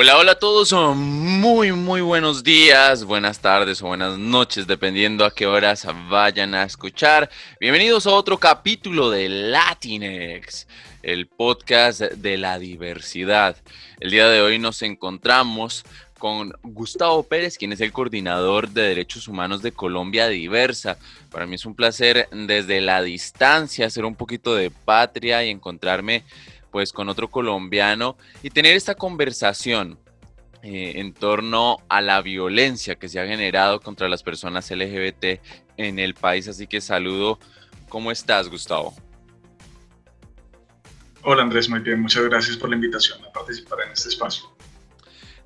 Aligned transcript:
Hola, 0.00 0.16
hola 0.16 0.30
a 0.30 0.38
todos, 0.38 0.72
muy, 0.94 1.72
muy 1.72 2.00
buenos 2.02 2.44
días, 2.44 3.02
buenas 3.02 3.40
tardes 3.40 3.82
o 3.82 3.88
buenas 3.88 4.16
noches, 4.16 4.68
dependiendo 4.68 5.24
a 5.24 5.34
qué 5.34 5.44
horas 5.44 5.84
vayan 6.08 6.54
a 6.54 6.62
escuchar. 6.62 7.28
Bienvenidos 7.58 8.06
a 8.06 8.12
otro 8.12 8.38
capítulo 8.38 9.10
de 9.10 9.28
Latinex, 9.28 10.68
el 11.02 11.26
podcast 11.26 12.00
de 12.02 12.38
la 12.38 12.60
diversidad. 12.60 13.56
El 13.98 14.12
día 14.12 14.28
de 14.28 14.40
hoy 14.40 14.60
nos 14.60 14.82
encontramos 14.82 15.84
con 16.16 16.52
Gustavo 16.62 17.24
Pérez, 17.24 17.58
quien 17.58 17.72
es 17.72 17.80
el 17.80 17.90
coordinador 17.90 18.68
de 18.68 18.82
derechos 18.82 19.26
humanos 19.26 19.62
de 19.62 19.72
Colombia 19.72 20.28
Diversa. 20.28 20.96
Para 21.28 21.46
mí 21.46 21.56
es 21.56 21.66
un 21.66 21.74
placer 21.74 22.28
desde 22.30 22.80
la 22.80 23.02
distancia 23.02 23.86
hacer 23.86 24.04
un 24.04 24.14
poquito 24.14 24.54
de 24.54 24.70
patria 24.70 25.44
y 25.44 25.50
encontrarme 25.50 26.22
pues 26.70 26.92
con 26.92 27.08
otro 27.08 27.30
colombiano 27.30 28.16
y 28.42 28.50
tener 28.50 28.76
esta 28.76 28.94
conversación 28.94 29.98
eh, 30.62 30.94
en 30.96 31.14
torno 31.14 31.78
a 31.88 32.00
la 32.00 32.20
violencia 32.20 32.96
que 32.96 33.08
se 33.08 33.20
ha 33.20 33.26
generado 33.26 33.80
contra 33.80 34.08
las 34.08 34.22
personas 34.22 34.70
LGBT 34.70 35.40
en 35.76 35.98
el 35.98 36.14
país. 36.14 36.48
Así 36.48 36.66
que 36.66 36.80
saludo. 36.80 37.38
¿Cómo 37.88 38.10
estás, 38.10 38.48
Gustavo? 38.48 38.94
Hola 41.22 41.42
Andrés, 41.42 41.68
muy 41.68 41.80
bien. 41.80 42.00
Muchas 42.00 42.24
gracias 42.24 42.56
por 42.56 42.70
la 42.70 42.76
invitación 42.76 43.24
a 43.24 43.32
participar 43.32 43.80
en 43.86 43.92
este 43.92 44.08
espacio. 44.08 44.50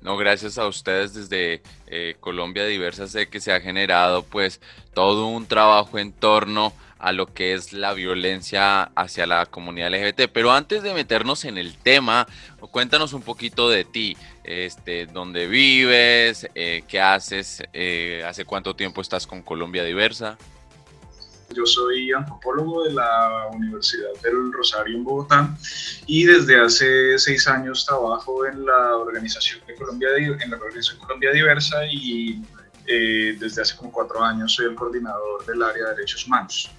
No, 0.01 0.17
gracias 0.17 0.57
a 0.57 0.67
ustedes 0.67 1.13
desde 1.13 1.61
eh, 1.87 2.15
Colombia 2.19 2.65
Diversa 2.65 3.07
sé 3.07 3.29
que 3.29 3.39
se 3.39 3.53
ha 3.53 3.61
generado 3.61 4.23
pues 4.23 4.59
todo 4.93 5.27
un 5.27 5.47
trabajo 5.47 5.97
en 5.97 6.11
torno 6.11 6.73
a 7.03 7.11
lo 7.11 7.25
que 7.25 7.53
es 7.53 7.73
la 7.73 7.93
violencia 7.93 8.83
hacia 8.95 9.27
la 9.27 9.45
comunidad 9.45 9.91
LGBT. 9.91 10.31
Pero 10.31 10.53
antes 10.53 10.83
de 10.83 10.93
meternos 10.93 11.43
en 11.43 11.57
el 11.57 11.75
tema, 11.75 12.25
cuéntanos 12.71 13.11
un 13.11 13.21
poquito 13.21 13.69
de 13.69 13.83
ti, 13.83 14.15
este, 14.45 15.05
dónde 15.07 15.47
vives, 15.47 16.47
eh, 16.55 16.83
qué 16.87 17.01
haces, 17.01 17.61
eh, 17.73 18.23
hace 18.25 18.45
cuánto 18.45 18.73
tiempo 18.73 19.01
estás 19.01 19.27
con 19.27 19.41
Colombia 19.41 19.83
Diversa. 19.83 20.37
Yo 21.53 21.65
soy 21.65 22.13
antropólogo 22.13 22.85
de 22.85 22.93
la 22.93 23.47
Universidad 23.53 24.09
del 24.23 24.53
Rosario 24.53 24.95
en 24.95 25.03
Bogotá 25.03 25.55
y 26.07 26.23
desde 26.23 26.57
hace 26.59 27.19
seis 27.19 27.45
años 27.49 27.85
trabajo 27.85 28.45
en 28.45 28.65
la 28.65 28.95
organización 28.95 29.59
de 29.67 29.75
Colombia, 29.75 30.07
en 30.17 30.49
la 30.49 30.55
organización 30.55 30.99
Colombia 30.99 31.31
Diversa 31.31 31.85
y 31.85 32.41
eh, 32.87 33.35
desde 33.37 33.61
hace 33.61 33.75
como 33.75 33.91
cuatro 33.91 34.23
años 34.23 34.53
soy 34.55 34.67
el 34.67 34.75
coordinador 34.75 35.45
del 35.45 35.61
área 35.61 35.83
de 35.89 35.95
derechos 35.95 36.25
humanos. 36.25 36.71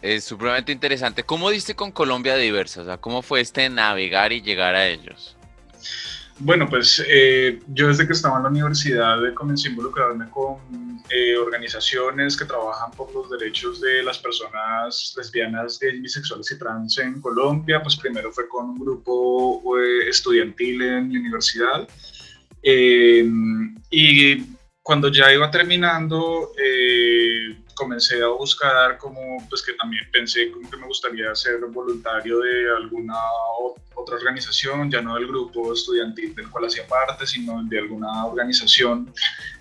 Es 0.00 0.24
supremamente 0.24 0.70
interesante. 0.70 1.24
¿Cómo 1.24 1.50
diste 1.50 1.74
con 1.74 1.90
Colombia 1.90 2.36
Diversa? 2.36 2.82
O 2.82 2.84
sea, 2.84 2.98
¿cómo 2.98 3.22
fue 3.22 3.40
este 3.40 3.68
navegar 3.68 4.32
y 4.32 4.40
llegar 4.40 4.74
a 4.74 4.86
ellos? 4.86 5.36
Bueno, 6.40 6.68
pues 6.68 7.04
eh, 7.08 7.58
yo 7.68 7.88
desde 7.88 8.06
que 8.06 8.12
estaba 8.12 8.36
en 8.36 8.44
la 8.44 8.48
universidad 8.48 9.18
comencé 9.34 9.66
a 9.66 9.70
involucrarme 9.72 10.30
con 10.30 11.02
eh, 11.10 11.36
organizaciones 11.36 12.36
que 12.36 12.44
trabajan 12.44 12.92
por 12.92 13.12
los 13.12 13.28
derechos 13.28 13.80
de 13.80 14.04
las 14.04 14.18
personas 14.18 15.14
lesbianas, 15.16 15.80
bisexuales 15.80 16.52
y 16.52 16.58
trans 16.58 16.96
en 16.98 17.20
Colombia. 17.20 17.82
Pues 17.82 17.96
primero 17.96 18.30
fue 18.30 18.46
con 18.48 18.70
un 18.70 18.78
grupo 18.78 19.60
eh, 19.80 20.08
estudiantil 20.08 20.80
en 20.82 21.12
la 21.12 21.18
universidad. 21.18 21.88
y 22.62 24.42
cuando 24.80 25.08
ya 25.08 25.32
iba 25.32 25.50
terminando, 25.50 26.52
comencé 27.78 28.22
a 28.22 28.28
buscar 28.28 28.98
como, 28.98 29.20
pues 29.48 29.62
que 29.62 29.72
también 29.74 30.02
pensé 30.12 30.50
como 30.50 30.68
que 30.68 30.76
me 30.76 30.86
gustaría 30.86 31.34
ser 31.34 31.60
voluntario 31.66 32.40
de 32.40 32.76
alguna 32.76 33.14
otra 33.94 34.16
organización, 34.16 34.90
ya 34.90 35.00
no 35.00 35.14
del 35.14 35.26
grupo 35.26 35.72
estudiantil 35.72 36.34
del 36.34 36.50
cual 36.50 36.66
hacía 36.66 36.86
parte, 36.86 37.26
sino 37.26 37.62
de 37.64 37.78
alguna 37.78 38.26
organización 38.26 39.12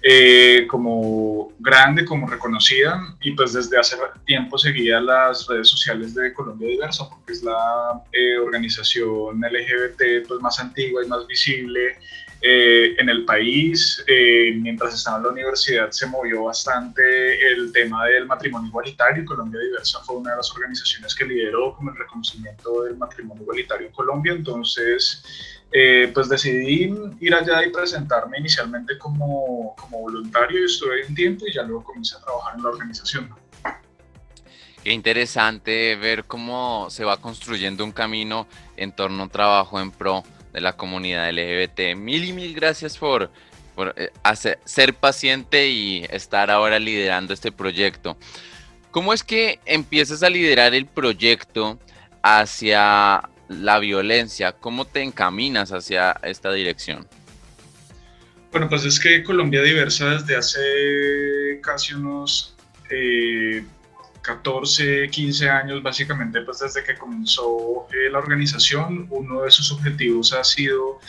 eh, 0.02 0.66
como 0.68 1.54
grande, 1.60 2.06
como 2.06 2.28
reconocida, 2.28 3.16
y 3.22 3.32
pues 3.32 3.54
desde 3.54 3.78
hace 3.80 3.98
tiempo 4.26 4.58
seguía 4.58 5.00
las 5.00 5.48
redes 5.48 5.70
sociales 5.70 6.14
de 6.16 6.34
Colombia 6.34 6.70
Diversa, 6.70 7.08
porque 7.10 7.34
es 7.34 7.44
la 7.44 8.04
eh, 8.12 8.38
organización 8.38 9.40
LGBT 9.40 10.28
pues 10.28 10.42
más 10.42 10.60
antigua 10.60 11.04
y 11.04 11.08
más 11.08 11.26
visible 11.28 11.98
eh, 12.42 12.96
en 13.00 13.10
el 13.10 13.26
país, 13.26 14.04
eh, 14.08 14.54
mientras 14.56 14.94
estaba 14.94 15.18
en 15.18 15.24
la 15.24 15.30
universidad, 15.30 15.90
se 15.90 16.06
movió 16.06 16.44
bastante 16.44 17.52
el 17.52 17.72
tema 17.72 18.06
del 18.06 18.28
matrimonio 18.28 18.70
igualitario. 18.70 19.26
Colombia 19.26 19.60
Diversa 19.60 20.00
fue 20.04 20.18
una 20.18 20.32
de 20.32 20.38
las 20.38 20.52
organizaciones 20.52 21.16
que 21.16 21.26
lideró 21.26 21.74
como 21.76 21.92
el 21.92 21.98
reconocimiento 21.98 22.84
del 22.84 22.98
matrimonio 22.98 23.42
igualitario 23.42 23.88
en 23.88 23.94
Colombia. 23.94 24.34
Entonces, 24.34 25.24
eh, 25.72 26.12
pues 26.14 26.30
decidí 26.30 26.94
ir 27.20 27.34
allá 27.34 27.66
y 27.66 27.72
presentarme 27.72 28.38
inicialmente 28.38 29.00
como, 29.00 29.76
como 29.76 30.02
voluntario. 30.02 30.64
Estuve 30.64 31.08
un 31.08 31.16
tiempo 31.16 31.48
y 31.48 31.54
ya 31.54 31.64
luego 31.64 31.84
comencé 31.84 32.18
a 32.18 32.20
trabajar 32.20 32.56
en 32.56 32.64
la 32.64 32.70
organización. 32.70 33.30
Qué 34.84 34.94
interesante 34.94 35.96
ver 35.96 36.26
cómo 36.26 36.88
se 36.92 37.04
va 37.04 37.18
construyendo 37.18 37.84
un 37.84 37.92
camino 37.92 38.48
en 38.78 38.92
torno 38.92 39.22
a 39.22 39.24
un 39.24 39.30
trabajo 39.30 39.82
en 39.82 39.92
pro 39.92 40.24
de 40.54 40.62
la 40.62 40.74
comunidad 40.74 41.30
LGBT. 41.32 41.96
Mil 41.96 42.24
y 42.24 42.34
mil 42.34 42.54
gracias 42.54 42.98
por, 42.98 43.32
eh, 43.96 44.12
ser 44.66 44.94
paciente 44.94 45.70
y 45.70 46.06
estar 46.10 46.50
ahora 46.50 46.80
liderando 46.80 47.34
este 47.34 47.52
proyecto. 47.52 48.18
¿Cómo 48.92 49.14
es 49.14 49.24
que 49.24 49.60
empiezas 49.66 50.24
a 50.24 50.30
liderar 50.30 50.74
el 50.74 50.86
proyecto 50.86 51.80
hacia 52.24 53.30
la 53.48 53.80
violencia? 53.80 54.54
¿Cómo 54.54 54.86
te 54.86 55.04
encaminas 55.04 55.72
hacia 55.72 56.12
esta 56.24 56.52
dirección? 56.52 57.08
Bueno, 58.52 58.70
pues 58.70 58.86
es 58.86 59.00
que 59.00 59.24
Colombia 59.24 59.62
Diversa 59.62 60.12
desde 60.12 60.36
hace 60.36 61.62
casi 61.62 61.94
unos 61.94 62.56
eh, 62.90 63.64
14, 64.28 65.10
15 65.10 65.50
años, 65.50 65.82
básicamente 65.82 66.42
pues 66.42 66.60
desde 66.60 66.84
que 66.84 66.96
comenzó 66.96 67.88
eh, 67.94 68.10
la 68.12 68.20
organización, 68.20 69.08
uno 69.10 69.44
de 69.44 69.52
sus 69.52 69.72
objetivos 69.72 70.34
ha 70.34 70.44
sido 70.44 71.00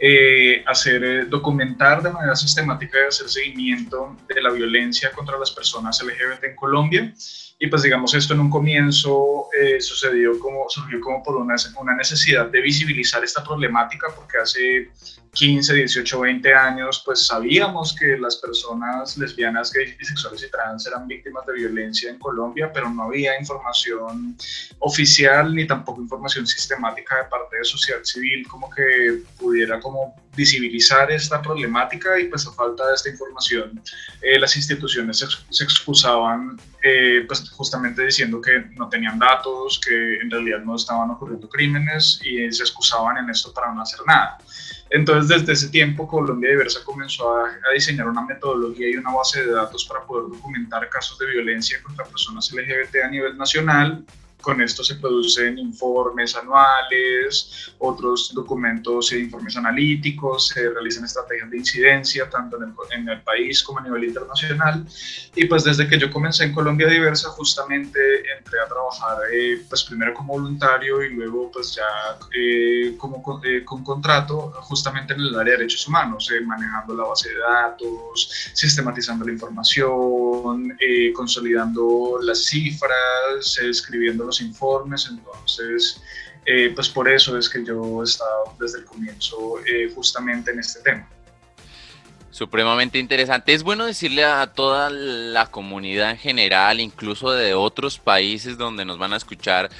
eh, 0.00 0.64
hacer, 0.66 1.04
eh, 1.04 1.24
documentar 1.26 2.02
de 2.02 2.10
manera 2.10 2.34
sistemática 2.34 2.98
y 2.98 3.08
hacer 3.08 3.28
seguimiento 3.28 4.16
de 4.28 4.42
la 4.42 4.50
violencia 4.50 5.12
contra 5.12 5.38
las 5.38 5.52
personas 5.52 6.02
LGBT 6.02 6.44
en 6.44 6.56
Colombia. 6.56 7.14
Y 7.58 7.68
pues 7.68 7.82
digamos 7.82 8.14
esto 8.14 8.34
en 8.34 8.40
un 8.40 8.50
comienzo 8.50 9.48
sucedió 9.80 10.38
como, 10.38 10.68
surgió 10.68 11.00
como 11.00 11.22
por 11.22 11.36
una, 11.36 11.54
una 11.80 11.94
necesidad 11.94 12.46
de 12.46 12.60
visibilizar 12.60 13.22
esta 13.22 13.44
problemática 13.44 14.08
porque 14.14 14.38
hace 14.38 14.90
15, 15.34 15.74
18, 15.74 16.20
20 16.20 16.54
años, 16.54 17.02
pues 17.04 17.26
sabíamos 17.26 17.94
que 17.98 18.16
las 18.18 18.36
personas 18.36 19.16
lesbianas, 19.18 19.72
gays, 19.72 19.96
bisexuales 19.98 20.44
y 20.44 20.50
trans 20.50 20.86
eran 20.86 21.06
víctimas 21.08 21.44
de 21.46 21.54
violencia 21.54 22.10
en 22.10 22.18
Colombia, 22.18 22.70
pero 22.72 22.88
no 22.88 23.04
había 23.04 23.38
información 23.38 24.36
oficial 24.78 25.54
ni 25.54 25.66
tampoco 25.66 26.00
información 26.00 26.46
sistemática 26.46 27.16
de 27.16 27.24
parte 27.24 27.58
de 27.58 27.64
sociedad 27.64 28.02
civil 28.04 28.46
como 28.48 28.70
que 28.70 29.22
pudiera 29.38 29.80
como 29.80 30.14
visibilizar 30.36 31.10
esta 31.10 31.40
problemática 31.40 32.18
y 32.18 32.28
pues 32.28 32.46
a 32.46 32.52
falta 32.52 32.86
de 32.88 32.94
esta 32.94 33.08
información 33.10 33.80
eh, 34.22 34.38
las 34.38 34.56
instituciones 34.56 35.18
se, 35.18 35.64
excusaban 35.64 36.58
eh, 36.82 37.24
pues 37.26 37.48
justamente 37.50 38.04
diciendo 38.04 38.40
que 38.40 38.64
no 38.76 38.88
tenían 38.88 39.18
datos, 39.18 39.80
que 39.86 40.16
en 40.20 40.30
realidad 40.30 40.60
no 40.60 40.76
estaban 40.76 41.10
ocurriendo 41.10 41.48
crímenes 41.48 42.20
y 42.24 42.52
se 42.52 42.62
excusaban 42.62 43.16
en 43.16 43.30
esto 43.30 43.52
para 43.52 43.72
no 43.72 43.80
hacer 43.80 44.00
nada. 44.06 44.38
Entonces, 44.90 45.28
desde 45.28 45.52
ese 45.54 45.68
tiempo, 45.70 46.06
Colombia 46.06 46.50
Diversa 46.50 46.80
comenzó 46.84 47.36
a, 47.36 47.50
diseñar 47.72 48.06
una 48.06 48.22
metodología 48.22 48.90
y 48.90 48.96
una 48.96 49.12
base 49.12 49.44
de 49.44 49.52
datos 49.52 49.84
para 49.86 50.04
poder 50.06 50.30
documentar 50.30 50.88
casos 50.88 51.18
de 51.18 51.26
violencia 51.26 51.82
contra 51.82 52.04
personas 52.04 52.52
LGBT 52.52 52.96
a 53.04 53.08
nivel 53.08 53.36
nacional 53.36 54.04
con 54.44 54.60
esto 54.60 54.84
se 54.84 54.96
producen 54.96 55.58
informes 55.58 56.36
anuales, 56.36 57.72
otros 57.78 58.30
documentos 58.34 59.10
e 59.12 59.20
informes 59.20 59.56
analíticos, 59.56 60.48
se 60.48 60.68
realizan 60.68 61.04
estrategias 61.04 61.50
de 61.50 61.56
incidencia 61.56 62.28
tanto 62.28 62.58
en 62.92 63.08
el, 63.08 63.22
país 63.22 63.62
como 63.62 63.78
a 63.78 63.82
nivel 63.82 64.04
internacional. 64.04 64.84
Y 65.34 65.46
pues 65.46 65.64
desde 65.64 65.88
que 65.88 65.98
yo 65.98 66.10
comencé 66.10 66.44
en 66.44 66.52
Colombia 66.52 66.86
Diversa, 66.86 67.30
justamente 67.30 67.98
entré 68.36 68.60
a 68.60 68.68
trabajar 68.68 69.16
eh, 69.32 69.62
pues 69.68 69.82
primero 69.84 70.12
como 70.12 70.34
voluntario 70.34 71.02
y 71.02 71.10
luego 71.14 71.50
pues 71.50 71.74
ya 71.74 72.18
eh, 72.36 72.94
como 72.98 73.40
eh, 73.44 73.64
con 73.64 73.82
contrato 73.82 74.52
justamente 74.62 75.14
en 75.14 75.20
el 75.20 75.34
área 75.34 75.52
de 75.52 75.58
derechos 75.58 75.88
humanos, 75.88 76.30
manejando 76.44 76.94
la 76.94 77.04
base 77.04 77.30
de 77.30 77.38
datos, 77.38 78.50
sistematizando 78.52 79.24
la 79.24 79.32
información, 79.32 80.76
consolidando 81.14 82.18
las 82.22 82.44
cifras, 82.44 83.58
escribiendo 83.62 84.24
los 84.24 84.33
informes, 84.40 85.08
entonces, 85.10 86.02
eh, 86.46 86.72
pues 86.74 86.88
por 86.88 87.08
eso 87.08 87.38
es 87.38 87.48
que 87.48 87.64
yo 87.64 88.00
he 88.02 88.04
estado 88.04 88.54
desde 88.58 88.78
el 88.78 88.84
comienzo 88.84 89.58
eh, 89.66 89.90
justamente 89.94 90.50
en 90.50 90.60
este 90.60 90.80
tema. 90.80 91.08
Supremamente 92.30 92.98
interesante. 92.98 93.54
Es 93.54 93.62
bueno 93.62 93.86
decirle 93.86 94.24
a 94.24 94.52
toda 94.52 94.90
la 94.90 95.46
comunidad 95.46 96.10
en 96.10 96.18
general, 96.18 96.80
incluso 96.80 97.30
de 97.30 97.54
otros 97.54 97.98
países 97.98 98.58
donde 98.58 98.84
nos 98.84 98.98
van 98.98 99.12
a 99.12 99.16
escuchar, 99.16 99.70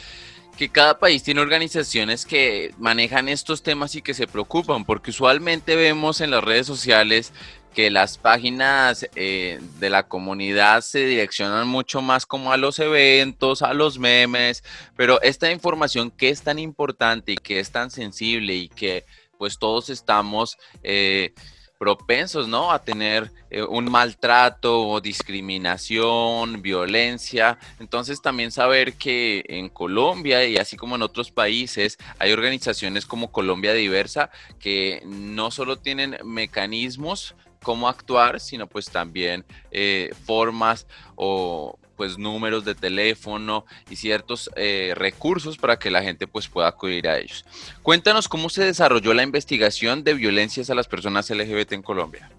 que 0.57 0.69
cada 0.69 0.99
país 0.99 1.23
tiene 1.23 1.41
organizaciones 1.41 2.25
que 2.25 2.73
manejan 2.79 3.29
estos 3.29 3.63
temas 3.63 3.97
y 3.97 4.03
que 4.03 4.15
se 4.15 4.29
preocupan, 4.29 4.85
porque 4.85 5.11
usualmente 5.11 5.75
vemos 5.75 6.21
en 6.21 6.31
las 6.31 6.45
redes 6.45 6.67
sociales 6.67 7.33
que 7.75 7.91
las 7.91 8.17
páginas 8.17 9.07
eh, 9.17 9.61
de 9.79 9.91
la 9.91 10.05
comunidad 10.05 10.81
se 10.81 11.05
direccionan 11.05 11.67
mucho 11.69 12.01
más 12.01 12.25
como 12.25 12.53
a 12.53 12.57
los 12.57 12.79
eventos, 12.79 13.63
a 13.63 13.75
los 13.75 13.99
memes, 13.99 14.63
pero 14.97 15.21
esta 15.21 15.51
información 15.51 16.11
que 16.11 16.31
es 16.31 16.43
tan 16.43 16.59
importante 16.59 17.33
y 17.33 17.37
que 17.37 17.59
es 17.59 17.73
tan 17.73 17.91
sensible 17.91 18.55
y 18.55 18.69
que 18.69 19.05
pues 19.37 19.59
todos 19.59 19.91
estamos 19.91 20.57
eh, 20.83 21.35
propensos, 21.79 22.49
¿no? 22.49 22.71
A 22.71 22.83
tener 22.83 23.31
eh, 23.51 23.63
un 23.63 23.91
maltrato 23.91 24.89
o 24.89 25.01
discriminación, 25.01 26.63
violencia. 26.63 27.59
Entonces 27.81 28.23
también 28.23 28.53
saber 28.53 28.95
que 28.95 29.45
en 29.49 29.69
Colombia 29.69 30.47
y 30.47 30.57
así 30.57 30.77
como 30.77 30.95
en 30.95 31.03
otros 31.03 31.31
países 31.31 31.99
hay 32.19 32.33
organizaciones 32.33 33.05
como 33.05 33.33
Colombia 33.33 33.75
Diversa 33.75 34.31
que 34.61 35.03
no 35.05 35.51
solo 35.51 35.77
tienen 35.77 36.17
mecanismos 36.25 37.35
cómo 37.65 37.89
actuar, 37.89 38.39
sino 38.39 38.69
pues 38.69 38.87
también 38.87 39.45
eh, 39.73 40.15
formas 40.25 40.87
o 41.17 41.77
pues 41.97 42.19
números 42.19 42.65
de 42.65 42.75
teléfono 42.75 43.65
y 43.91 43.97
ciertos 43.97 44.51
eh, 44.57 44.93
recursos 44.97 45.57
para 45.57 45.79
que 45.79 45.91
la 45.91 46.03
gente 46.03 46.27
pues 46.27 46.47
pueda 46.49 46.69
acudir 46.69 47.09
a 47.09 47.19
ellos. 47.19 47.45
Cuéntanos 47.83 48.29
cómo 48.29 48.49
se 48.49 48.65
desarrolló 48.65 49.15
la 49.15 49.23
investigación 49.23 50.05
de 50.05 50.15
violencias 50.15 50.71
a 50.71 50.75
las 50.75 50.87
personas 50.87 51.31
LGBT 51.31 51.73
en 51.73 51.83
Colombia. 51.83 52.31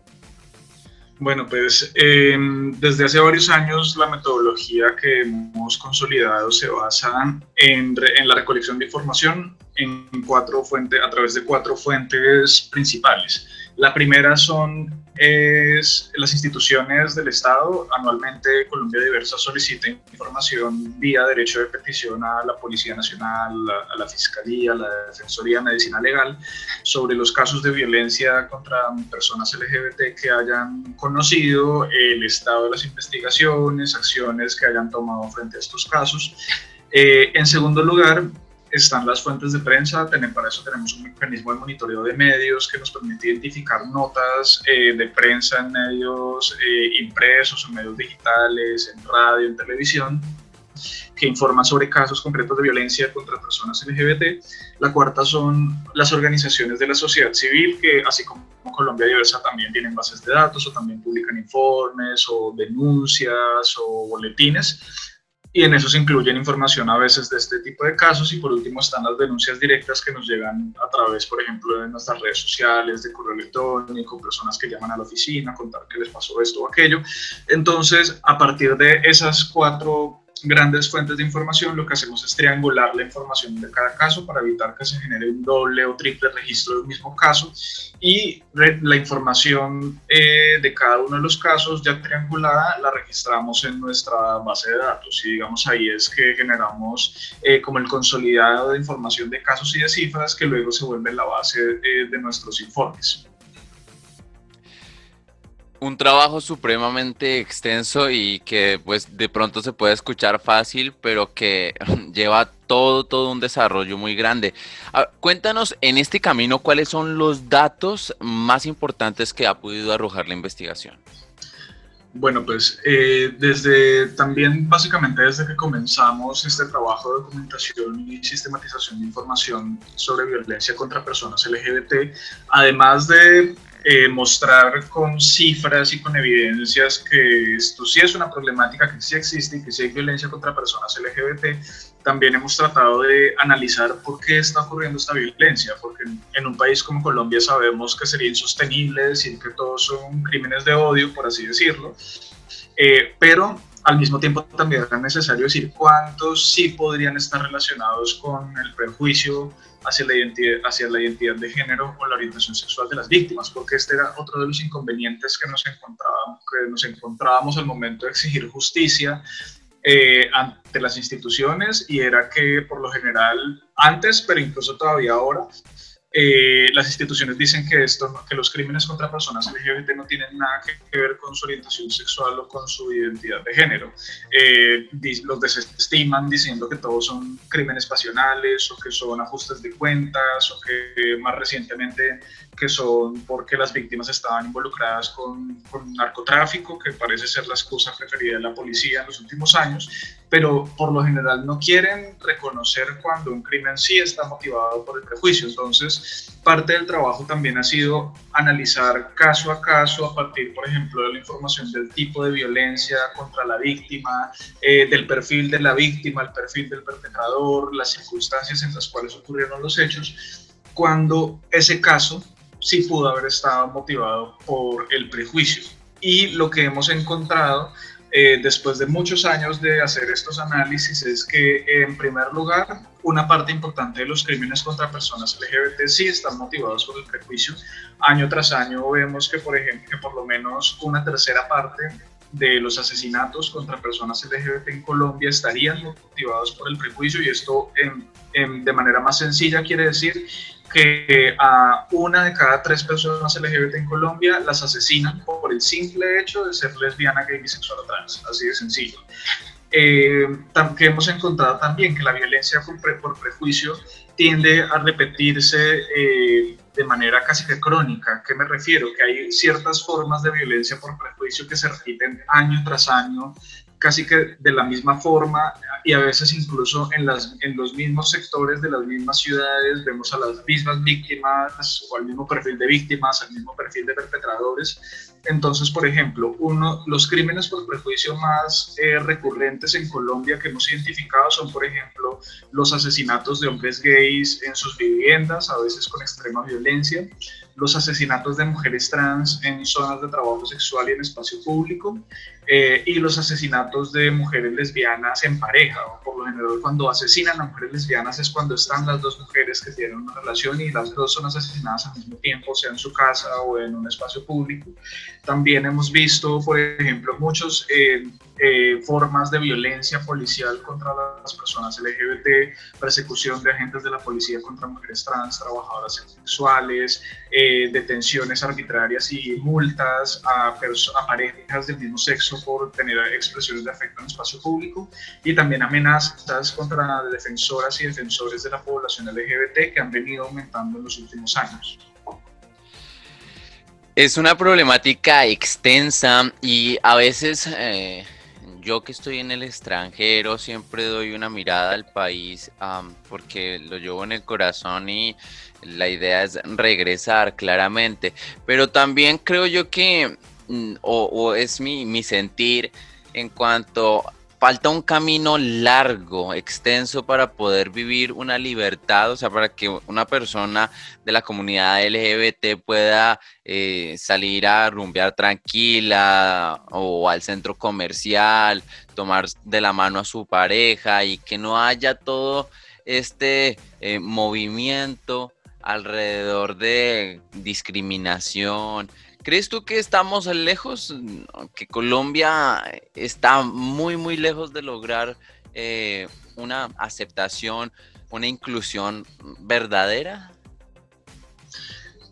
Bueno, 1.18 1.48
pues 1.48 1.94
em, 1.96 2.74
desde 2.80 3.06
hace 3.06 3.20
varios 3.20 3.50
años 3.50 3.96
la 3.96 4.08
metodología 4.08 4.88
que 5.02 5.22
hemos 5.22 5.78
consolidado 5.78 6.52
se 6.52 6.68
basa 6.68 7.40
en, 7.56 7.96
en, 8.18 8.28
la 8.28 8.36
recolección 8.36 8.78
de 8.78 8.86
información 8.86 9.56
en 9.78 10.10
cuatro 10.28 10.62
fuentes, 10.66 11.00
a 11.02 11.10
través 11.10 11.34
de 11.34 11.46
cuatro 11.46 11.78
fuentes 11.78 12.68
principales. 12.70 13.48
La 13.78 13.94
primera 13.94 14.36
son 14.38 15.06
las 15.18 16.34
instituciones 16.34 17.16
del 17.16 17.30
Estado. 17.30 17.88
Anualmente 17.98 18.68
Colombia 18.70 19.02
Diversa 19.02 19.38
solicita 19.38 19.90
información 19.90 21.00
vía 21.00 21.26
derecho 21.26 21.60
de 21.60 21.66
petición 21.68 22.24
a 22.24 22.44
la 22.46 22.58
Policía 22.58 22.96
Nacional, 22.96 23.54
a 23.70 23.98
la 23.98 24.08
Fiscalía, 24.08 24.74
a 24.74 24.76
la 24.76 24.90
Defensoría 25.08 25.62
Medicina 25.62 26.02
Legal 26.02 26.38
sobre 26.84 27.16
los 27.16 27.32
casos 27.32 27.64
de 27.64 27.72
violencia 27.72 28.48
contra 28.50 28.78
personas 29.10 29.54
LGBT 29.54 30.20
que 30.22 30.30
hayan 30.30 30.94
conocido, 30.94 31.86
el 31.86 32.24
estado 32.24 32.66
de 32.66 32.72
las 32.72 32.86
investigaciones, 32.86 33.96
acciones 33.96 34.56
que 34.56 34.66
hayan 34.66 34.90
tomado 34.90 35.30
frente 35.32 35.58
a 35.58 35.60
estos 35.60 35.86
casos. 35.86 36.36
Eh, 36.92 37.32
en 37.34 37.46
segundo 37.46 37.82
lugar, 37.82 38.24
están 38.78 39.06
las 39.06 39.22
fuentes 39.22 39.54
de 39.54 39.60
prensa, 39.60 40.08
para 40.10 40.48
eso 40.48 40.64
tenemos 40.64 40.94
un 40.94 41.04
mecanismo 41.04 41.54
de 41.54 41.60
monitoreo 41.60 42.04
de 42.04 42.14
medios 42.14 42.68
que 42.68 42.78
nos 42.78 42.92
permite 42.92 43.28
identificar 43.28 43.88
notas 43.88 44.62
eh, 44.66 44.94
de 44.94 45.08
prensa 45.08 45.60
en 45.60 45.72
medios 45.72 46.58
eh, 46.62 47.02
impresos, 47.02 47.66
en 47.68 47.76
medios 47.76 47.98
digitales, 47.98 48.94
en 48.96 49.04
radio, 49.04 49.48
en 49.48 49.56
televisión, 49.56 50.22
que 51.16 51.28
informan 51.28 51.64
sobre 51.64 51.90
casos 51.90 52.22
concretos 52.22 52.58
de 52.58 52.64
violencia 52.64 53.12
contra 53.14 53.40
personas 53.40 53.86
LGBT. 53.88 54.44
La 54.80 54.92
cuarta 54.92 55.24
son 55.24 55.84
las 55.94 56.12
organizaciones 56.12 56.80
de 56.80 56.88
la 56.88 56.96
sociedad 56.96 57.34
civil, 57.34 57.78
que 57.82 58.04
así 58.06 58.26
como 58.26 58.46
Colombia 58.76 59.08
Diversa 59.08 59.42
también 59.42 59.72
tienen 59.72 59.96
bases 59.96 60.24
de 60.26 60.34
datos 60.34 60.68
o 60.68 60.72
también 60.72 61.02
publican 61.02 61.38
informes 61.38 62.26
o 62.30 62.54
denuncias 62.58 63.76
o 63.80 64.08
boletines 64.10 65.15
y 65.56 65.64
en 65.64 65.74
eso 65.74 65.88
se 65.88 65.98
incluyen 65.98 66.36
información 66.36 66.90
a 66.90 66.98
veces 66.98 67.30
de 67.30 67.38
este 67.38 67.60
tipo 67.60 67.86
de 67.86 67.96
casos 67.96 68.34
y 68.34 68.40
por 68.40 68.52
último 68.52 68.82
están 68.82 69.06
las 69.06 69.18
denuncias 69.18 69.58
directas 69.58 70.04
que 70.04 70.12
nos 70.12 70.28
llegan 70.28 70.76
a 70.86 70.90
través, 70.90 71.26
por 71.26 71.42
ejemplo, 71.42 71.80
de 71.80 71.88
nuestras 71.88 72.20
redes 72.20 72.40
sociales, 72.40 73.04
de 73.04 73.14
correo 73.14 73.36
electrónico, 73.36 74.20
personas 74.20 74.58
que 74.58 74.68
llaman 74.68 74.92
a 74.92 74.98
la 74.98 75.04
oficina 75.04 75.54
a 75.54 75.56
contar 75.56 75.88
que 75.90 76.00
les 76.00 76.10
pasó 76.10 76.42
esto 76.42 76.64
o 76.64 76.68
aquello. 76.68 77.02
Entonces, 77.48 78.20
a 78.24 78.38
partir 78.38 78.76
de 78.76 79.00
esas 79.06 79.46
cuatro 79.46 80.25
grandes 80.44 80.90
fuentes 80.90 81.18
de 81.18 81.24
información, 81.24 81.76
lo 81.76 81.86
que 81.86 81.94
hacemos 81.94 82.24
es 82.24 82.36
triangular 82.36 82.96
la 82.96 83.04
información 83.04 83.60
de 83.60 83.72
cada 83.72 83.96
caso 83.96 84.26
para 84.26 84.42
evitar 84.42 84.76
que 84.78 84.86
se 84.86 85.00
genere 85.00 85.30
un 85.30 85.44
doble 85.44 85.86
o 85.86 85.96
triple 85.96 86.30
registro 86.30 86.76
de 86.76 86.82
un 86.82 86.88
mismo 86.88 87.16
caso. 87.16 87.52
Y 88.00 88.44
la 88.54 88.96
información 88.96 90.00
eh, 90.08 90.60
de 90.62 90.74
cada 90.74 91.00
uno 91.00 91.16
de 91.18 91.22
los 91.22 91.38
casos 91.38 91.82
ya 91.82 92.02
triangulada 92.02 92.78
la 92.80 92.92
registramos 92.92 93.64
en 93.66 93.80
nuestra 93.80 94.38
base 94.38 94.72
de 94.72 94.78
datos. 94.78 95.24
Y 95.26 95.34
digamos 95.34 95.66
ahí 95.68 95.90
es 95.90 96.10
que 96.10 96.36
generamos 96.36 97.36
eh, 97.42 97.62
como 97.62 97.80
el 97.80 97.88
consolidado 97.88 98.72
de 98.72 98.80
información 98.80 99.30
de 99.30 99.42
casos 99.42 99.76
y 99.76 99.80
de 99.80 99.90
cifras 99.90 100.36
que 100.36 100.46
luego 100.46 100.72
se 100.72 100.86
vuelve 100.86 101.14
la 101.14 101.24
base 101.24 101.60
eh, 101.60 102.08
de 102.10 102.18
nuestros 102.20 102.62
informes 102.62 103.28
un 105.80 105.98
trabajo 105.98 106.42
supremamente 106.42 107.40
extenso 107.40 108.10
y 108.10 108.40
que 108.40 108.80
pues 108.84 109.18
de 109.18 109.30
pronto 109.30 109.62
se 109.62 109.74
puede 109.74 109.94
escuchar 109.94 110.40
fácil, 110.40 110.94
pero 111.02 111.34
que 111.34 111.74
lleva 112.14 112.52
todo, 112.68 113.04
todo 113.06 113.32
un 113.32 113.40
desarrollo 113.40 113.98
muy 113.98 114.16
grande. 114.16 114.54
Cuéntanos 115.20 115.76
en 115.82 115.98
este 115.98 116.20
camino 116.20 116.60
cuáles 116.60 116.90
son 116.90 117.18
los 117.18 117.50
datos 117.50 118.16
más 118.20 118.66
importantes 118.66 119.34
que 119.34 119.48
ha 119.48 119.60
podido 119.60 119.94
arrojar 119.94 120.28
la 120.28 120.34
investigación. 120.34 120.98
Bueno, 122.18 122.46
pues 122.46 122.80
eh, 122.86 123.36
desde 123.38 124.08
también 124.08 124.70
básicamente 124.70 125.22
desde 125.22 125.46
que 125.46 125.56
comenzamos 125.58 126.46
este 126.46 126.64
trabajo 126.68 127.10
de 127.10 127.24
documentación 127.24 128.10
y 128.10 128.24
sistematización 128.24 129.02
de 129.02 129.08
información 129.08 129.78
sobre 129.96 130.26
violencia 130.28 130.74
contra 130.78 131.04
personas 131.04 131.46
LGBT, 131.46 132.16
además 132.48 133.10
de 133.10 133.58
eh, 133.88 134.10
mostrar 134.10 134.90
con 134.90 135.22
cifras 135.22 135.94
y 135.94 136.02
con 136.02 136.16
evidencias 136.16 137.06
que 137.08 137.54
esto 137.54 137.86
sí 137.86 138.00
es 138.00 138.16
una 138.16 138.32
problemática 138.32 138.92
que 138.92 139.00
sí 139.00 139.16
existe 139.16 139.58
y 139.58 139.64
que 139.64 139.72
sí 139.72 139.84
hay 139.84 139.90
violencia 139.90 140.28
contra 140.28 140.56
personas 140.56 141.00
LGBT, 141.00 142.04
también 142.04 142.34
hemos 142.34 142.58
tratado 142.58 143.04
de 143.04 143.36
analizar 143.38 144.02
por 144.02 144.20
qué 144.20 144.40
está 144.40 144.62
ocurriendo 144.62 144.98
esta 144.98 145.14
violencia, 145.14 145.74
porque 145.80 146.04
en 146.34 146.48
un 146.48 146.58
país 146.58 146.82
como 146.82 147.04
Colombia 147.04 147.40
sabemos 147.40 147.96
que 147.96 148.08
sería 148.08 148.30
insostenible 148.30 149.10
decir 149.10 149.38
que 149.38 149.52
todos 149.52 149.86
son 149.86 150.24
crímenes 150.24 150.66
de 150.66 150.74
odio, 150.74 151.14
por 151.14 151.28
así 151.28 151.46
decirlo, 151.46 151.96
eh, 152.78 153.14
pero 153.20 153.62
al 153.86 154.00
mismo 154.00 154.20
tiempo 154.20 154.44
también 154.44 154.84
era 154.84 154.98
necesario 154.98 155.44
decir 155.44 155.72
cuántos 155.72 156.52
sí 156.52 156.70
podrían 156.70 157.16
estar 157.18 157.42
relacionados 157.42 158.16
con 158.16 158.58
el 158.58 158.74
prejuicio 158.74 159.54
hacia 159.86 160.08
la, 160.08 160.16
identidad, 160.16 160.60
hacia 160.66 160.90
la 160.90 161.02
identidad 161.02 161.36
de 161.36 161.50
género 161.52 161.96
o 162.00 162.08
la 162.08 162.16
orientación 162.16 162.56
sexual 162.56 162.90
de 162.90 162.96
las 162.96 163.08
víctimas, 163.08 163.52
porque 163.52 163.76
este 163.76 163.94
era 163.94 164.14
otro 164.18 164.42
de 164.42 164.48
los 164.48 164.60
inconvenientes 164.60 165.38
que 165.38 165.48
nos 165.50 165.64
encontrábamos, 165.68 166.40
que 166.40 166.70
nos 166.70 166.84
encontrábamos 166.84 167.58
al 167.58 167.68
momento 167.68 168.08
de 168.08 168.12
exigir 168.12 168.50
justicia 168.50 169.24
eh, 169.84 170.32
ante 170.34 170.82
las 170.82 170.98
instituciones 170.98 171.86
y 171.88 172.00
era 172.00 172.28
que 172.28 172.64
por 172.68 172.82
lo 172.82 172.92
general 172.92 173.64
antes, 173.76 174.24
pero 174.24 174.40
incluso 174.40 174.78
todavía 174.78 175.14
ahora, 175.14 175.42
eh, 176.18 176.72
las 176.74 176.88
instituciones 176.88 177.38
dicen 177.38 177.68
que, 177.68 177.84
esto, 177.84 178.24
que 178.30 178.36
los 178.36 178.50
crímenes 178.50 178.86
contra 178.86 179.12
personas 179.12 179.52
LGBT 179.52 179.98
no 179.98 180.06
tienen 180.06 180.38
nada 180.38 180.62
que, 180.66 180.98
ver 180.98 181.18
con 181.18 181.36
su 181.36 181.46
orientación 181.46 181.92
sexual 181.92 182.40
o 182.40 182.48
con 182.48 182.66
su 182.70 182.94
identidad 182.94 183.44
de 183.44 183.54
género. 183.54 183.92
Eh, 184.32 184.88
los 185.26 185.42
desestiman 185.42 186.30
diciendo 186.30 186.70
que 186.70 186.78
todos 186.78 187.08
son 187.08 187.38
crímenes 187.50 187.86
pasionales 187.86 188.72
o 188.72 188.78
que 188.78 188.92
son 188.92 189.20
ajustes 189.20 189.62
de 189.62 189.72
cuentas 189.72 190.52
o 190.52 190.62
que 190.62 191.18
más 191.18 191.36
recientemente 191.36 192.22
que 192.56 192.70
son 192.70 193.22
porque 193.22 193.58
las 193.58 193.74
víctimas 193.74 194.10
estaban 194.10 194.46
involucradas 194.48 195.10
con, 195.10 195.62
con 195.70 195.94
narcotráfico, 195.94 196.80
que 196.80 196.94
parece 196.94 197.28
ser 197.28 197.48
la 197.48 197.54
excusa 197.54 197.94
preferida 197.98 198.38
de 198.38 198.44
la 198.44 198.54
policía 198.54 199.02
en 199.02 199.08
los 199.08 199.20
últimos 199.20 199.56
años, 199.56 200.16
pero 200.30 200.66
por 200.78 200.92
lo 200.92 201.04
general 201.04 201.46
no 201.46 201.60
quieren 201.60 202.18
reconocer 202.20 203.00
cuando 203.02 203.32
un 203.32 203.42
crimen 203.42 203.78
sí 203.78 204.00
está 204.00 204.28
motivado 204.28 204.84
por 204.84 205.00
el 205.00 205.08
prejuicio. 205.08 205.48
Entonces, 205.48 206.38
parte 206.44 206.74
del 206.74 206.86
trabajo 206.86 207.26
también 207.26 207.58
ha 207.58 207.64
sido 207.64 208.14
analizar 208.34 209.14
caso 209.16 209.52
a 209.52 209.62
caso 209.62 210.06
a 210.06 210.16
partir, 210.16 210.54
por 210.54 210.68
ejemplo, 210.68 211.04
de 211.04 211.14
la 211.14 211.20
información 211.20 211.72
del 211.72 211.90
tipo 211.90 212.24
de 212.26 212.32
violencia 212.32 212.98
contra 213.16 213.46
la 213.46 213.58
víctima, 213.58 214.32
eh, 214.62 214.88
del 214.90 215.08
perfil 215.08 215.50
de 215.50 215.60
la 215.60 215.74
víctima, 215.74 216.24
el 216.24 216.32
perfil 216.32 216.70
del 216.70 216.84
perpetrador, 216.84 217.76
las 217.76 217.92
circunstancias 217.92 218.64
en 218.64 218.74
las 218.74 218.88
cuales 218.88 219.16
ocurrieron 219.16 219.62
los 219.62 219.78
hechos, 219.80 220.52
cuando 220.74 221.40
ese 221.52 221.80
caso 221.80 222.24
sí 222.66 222.82
pudo 222.82 223.10
haber 223.10 223.28
estado 223.28 223.68
motivado 223.68 224.36
por 224.44 224.88
el 224.92 225.08
prejuicio. 225.10 225.64
Y 226.02 226.30
lo 226.30 226.50
que 226.50 226.64
hemos 226.64 226.90
encontrado 226.90 227.72
eh, 228.12 228.40
después 228.42 228.80
de 228.80 228.88
muchos 228.88 229.24
años 229.24 229.62
de 229.62 229.82
hacer 229.82 230.10
estos 230.10 230.40
análisis 230.40 231.04
es 231.04 231.24
que, 231.24 231.64
en 231.68 231.96
primer 231.96 232.34
lugar, 232.34 232.82
una 233.04 233.28
parte 233.28 233.52
importante 233.52 234.00
de 234.00 234.08
los 234.08 234.24
crímenes 234.24 234.64
contra 234.64 234.90
personas 234.90 235.38
LGBT 235.40 235.88
sí 235.88 236.08
están 236.08 236.40
motivados 236.40 236.86
por 236.86 236.98
el 236.98 237.06
prejuicio. 237.06 237.54
Año 238.00 238.28
tras 238.30 238.52
año 238.52 238.90
vemos 238.90 239.30
que, 239.30 239.38
por 239.38 239.56
ejemplo, 239.56 239.88
que 239.92 239.98
por 239.98 240.16
lo 240.16 240.26
menos 240.26 240.80
una 240.82 241.04
tercera 241.04 241.48
parte 241.48 241.84
de 242.32 242.60
los 242.60 242.80
asesinatos 242.80 243.52
contra 243.52 243.80
personas 243.80 244.26
LGBT 244.26 244.68
en 244.70 244.82
Colombia 244.82 245.30
estarían 245.30 245.84
motivados 245.84 246.52
por 246.54 246.68
el 246.68 246.78
prejuicio 246.78 247.22
y 247.22 247.30
esto 247.30 247.72
de 248.34 248.74
manera 248.74 249.00
más 249.00 249.20
sencilla 249.20 249.64
quiere 249.64 249.86
decir 249.86 250.26
que 250.76 251.34
a 251.40 251.88
una 251.92 252.26
de 252.26 252.34
cada 252.34 252.62
tres 252.62 252.84
personas 252.84 253.40
LGBT 253.40 253.76
en 253.76 253.86
Colombia 253.86 254.42
las 254.42 254.62
asesinan 254.62 255.24
por 255.24 255.54
el 255.54 255.62
simple 255.62 256.20
hecho 256.20 256.44
de 256.44 256.54
ser 256.54 256.76
lesbiana, 256.76 257.24
gay, 257.24 257.40
bisexual 257.40 257.80
o 257.80 257.84
trans, 257.84 258.22
así 258.30 258.48
de 258.48 258.54
sencillo. 258.54 258.98
Eh, 259.72 260.28
que 260.78 260.86
hemos 260.88 261.08
encontrado 261.08 261.60
también 261.60 261.96
que 261.96 262.04
la 262.04 262.12
violencia 262.12 262.62
por, 262.62 263.18
prejuicio 263.18 263.74
tiende 264.18 264.64
a 264.64 264.78
repetirse 264.80 265.80
eh, 265.96 266.58
de 266.76 266.84
manera 266.84 267.24
casi 267.24 267.46
que 267.46 267.58
crónica. 267.58 268.18
¿A 268.18 268.24
qué 268.24 268.36
me 268.36 268.44
refiero? 268.44 268.88
Que 268.98 269.04
hay 269.04 269.32
ciertas 269.32 269.86
formas 269.86 270.24
de 270.24 270.32
violencia 270.32 270.78
por 270.78 270.98
prejuicio 270.98 271.48
que 271.48 271.56
se 271.56 271.70
repiten 271.70 272.22
año 272.28 272.62
tras 272.66 272.90
año, 272.90 273.34
casi 273.80 274.06
que 274.06 274.36
de 274.40 274.52
la 274.52 274.64
misma 274.64 275.00
forma 275.00 275.54
y 275.84 275.94
a 275.94 276.00
veces 276.00 276.34
incluso 276.34 276.90
en, 276.98 277.06
las, 277.06 277.36
en 277.42 277.56
los 277.56 277.74
mismos 277.74 278.10
sectores 278.10 278.62
de 278.62 278.72
las 278.72 278.86
mismas 278.86 279.20
ciudades 279.20 279.86
vemos 279.86 280.14
a 280.14 280.18
las 280.18 280.44
mismas 280.48 280.84
víctimas 280.84 281.88
o 281.90 281.98
al 281.98 282.06
mismo 282.06 282.28
perfil 282.28 282.58
de 282.58 282.68
víctimas, 282.68 283.22
al 283.22 283.32
mismo 283.32 283.56
perfil 283.56 283.86
de 283.86 283.94
perpetradores. 283.94 285.14
Entonces, 285.26 285.72
por 285.72 285.88
ejemplo, 285.88 286.36
uno, 286.40 286.84
los 286.88 287.08
crímenes 287.08 287.48
por 287.48 287.66
prejuicio 287.66 288.16
más 288.16 288.76
eh, 288.78 289.00
recurrentes 289.00 289.74
en 289.76 289.90
Colombia 289.90 290.40
que 290.40 290.50
hemos 290.50 290.72
identificado 290.72 291.30
son, 291.32 291.52
por 291.52 291.66
ejemplo, 291.66 292.20
los 292.52 292.74
asesinatos 292.74 293.40
de 293.40 293.48
hombres 293.48 293.82
gays 293.82 294.42
en 294.44 294.56
sus 294.56 294.78
viviendas, 294.78 295.50
a 295.50 295.60
veces 295.60 295.88
con 295.88 296.02
extrema 296.02 296.44
violencia, 296.44 297.08
los 297.56 297.76
asesinatos 297.76 298.38
de 298.38 298.46
mujeres 298.46 298.90
trans 298.90 299.40
en 299.44 299.66
zonas 299.66 300.02
de 300.02 300.10
trabajo 300.10 300.46
sexual 300.46 300.90
y 300.90 300.92
en 300.94 301.02
espacio 301.02 301.42
público, 301.44 301.98
eh, 302.48 302.84
y 302.86 302.96
los 302.96 303.18
asesinatos 303.18 303.92
de 303.92 304.12
mujeres 304.12 304.54
lesbianas 304.54 305.24
en 305.24 305.40
pareja. 305.40 305.80
Por 306.04 306.20
lo 306.20 306.26
general, 306.26 306.60
cuando 306.62 306.90
asesinan 306.90 307.42
a 307.42 307.46
mujeres 307.46 307.74
lesbianas 307.74 308.20
es 308.20 308.30
cuando 308.30 308.54
están 308.54 308.86
las 308.86 309.02
dos 309.02 309.20
mujeres 309.20 309.62
que 309.62 309.72
tienen 309.72 309.98
una 309.98 310.14
relación 310.14 310.62
y 310.62 310.70
las 310.72 310.94
dos 310.94 311.14
son 311.14 311.26
asesinadas 311.26 311.88
al 311.88 311.98
mismo 311.98 312.18
tiempo, 312.18 312.54
sea 312.54 312.70
en 312.70 312.78
su 312.78 312.94
casa 312.94 313.42
o 313.42 313.58
en 313.58 313.74
un 313.74 313.88
espacio 313.88 314.24
público. 314.26 314.70
También 315.24 315.66
hemos 315.66 315.92
visto, 315.92 316.40
por 316.42 316.60
ejemplo, 316.60 317.18
muchas 317.18 317.66
eh, 317.70 318.04
eh, 318.38 318.82
formas 318.86 319.32
de 319.32 319.40
violencia 319.40 320.00
policial 320.02 320.62
contra 320.62 320.94
las 321.24 321.34
personas 321.34 321.80
LGBT, 321.80 322.80
persecución 322.80 323.42
de 323.42 323.52
agentes 323.52 323.82
de 323.84 323.90
la 323.90 323.98
policía 323.98 324.40
contra 324.42 324.68
mujeres 324.68 325.04
trans, 325.04 325.40
trabajadoras 325.40 325.96
sexuales, 325.96 327.02
detenciones 327.32 328.44
arbitrarias 328.44 329.12
y 329.12 329.36
multas 329.38 330.22
a, 330.26 330.50
a 330.50 331.08
parejas 331.08 331.68
del 331.68 331.80
mismo 331.80 331.98
sexo 331.98 332.35
por 332.44 332.72
tener 332.72 332.98
expresiones 333.14 333.64
de 333.64 333.72
afecto 333.72 334.00
en 334.00 334.06
el 334.06 334.12
espacio 334.12 334.42
público 334.42 334.90
y 335.24 335.34
también 335.34 335.64
amenazas 335.64 336.52
contra 336.52 337.04
defensoras 337.12 337.80
y 337.82 337.88
defensores 337.88 338.44
de 338.44 338.50
la 338.50 338.62
población 338.62 339.08
LGBT 339.08 339.74
que 339.74 339.80
han 339.80 339.92
venido 339.92 340.26
aumentando 340.26 340.80
en 340.80 340.84
los 340.86 340.98
últimos 340.98 341.36
años. 341.38 341.80
Es 343.96 344.18
una 344.18 344.38
problemática 344.38 345.26
extensa 345.26 346.30
y 346.42 346.78
a 346.84 346.96
veces 346.96 347.48
eh, 347.48 348.06
yo 348.66 348.82
que 348.82 348.92
estoy 348.92 349.20
en 349.20 349.32
el 349.32 349.44
extranjero 349.44 350.38
siempre 350.38 350.84
doy 350.86 351.14
una 351.14 351.30
mirada 351.30 351.72
al 351.72 351.86
país 351.86 352.52
porque 353.08 353.60
lo 353.60 353.78
llevo 353.78 354.04
en 354.04 354.12
el 354.12 354.24
corazón 354.24 354.90
y 354.90 355.16
la 355.62 355.88
idea 355.88 356.24
es 356.24 356.40
regresar 356.44 357.36
claramente. 357.36 358.12
Pero 358.46 358.70
también 358.70 359.20
creo 359.20 359.46
yo 359.46 359.70
que 359.70 360.18
Mm, 360.48 360.76
o, 360.82 361.34
es 361.36 361.60
mi, 361.60 362.04
sentir 362.04 362.72
en 363.14 363.30
cuanto 363.30 364.04
falta 364.40 364.70
un 364.70 364.82
camino 364.82 365.38
largo, 365.38 366.34
extenso 366.34 367.06
para 367.06 367.32
poder 367.32 367.70
vivir 367.72 368.12
una 368.12 368.38
libertad, 368.38 369.12
o 369.12 369.18
sea, 369.18 369.30
para 369.30 369.50
que 369.50 369.70
una 369.88 370.06
persona 370.06 370.70
de 371.04 371.12
la 371.12 371.22
comunidad 371.22 371.84
LGBT 371.88 372.62
pueda 372.64 373.20
eh, 373.44 373.96
salir 373.98 374.46
a 374.46 374.70
rumbear 374.70 375.14
tranquila 375.16 376.64
o 376.72 377.10
al 377.10 377.22
centro 377.22 377.56
comercial, 377.56 378.62
tomar 378.94 379.26
de 379.46 379.62
la 379.62 379.74
mano 379.74 380.00
a 380.00 380.06
su 380.06 380.26
pareja 380.26 381.04
y 381.06 381.18
que 381.18 381.38
no 381.38 381.60
haya 381.60 381.96
todo 381.96 382.50
este 382.86 383.58
eh, 383.82 384.00
movimiento 384.00 385.32
alrededor 385.66 386.56
de 386.58 387.22
discriminación, 387.34 388.90
¿Crees 389.26 389.50
tú 389.50 389.66
que 389.66 389.80
estamos 389.80 390.28
lejos, 390.28 390.96
que 391.56 391.66
Colombia 391.66 392.64
está 392.94 393.42
muy, 393.42 393.98
muy 393.98 394.18
lejos 394.18 394.54
de 394.54 394.62
lograr 394.62 395.18
eh, 395.56 396.08
una 396.36 396.66
aceptación, 396.78 397.72
una 398.12 398.28
inclusión 398.28 399.04
verdadera? 399.40 400.32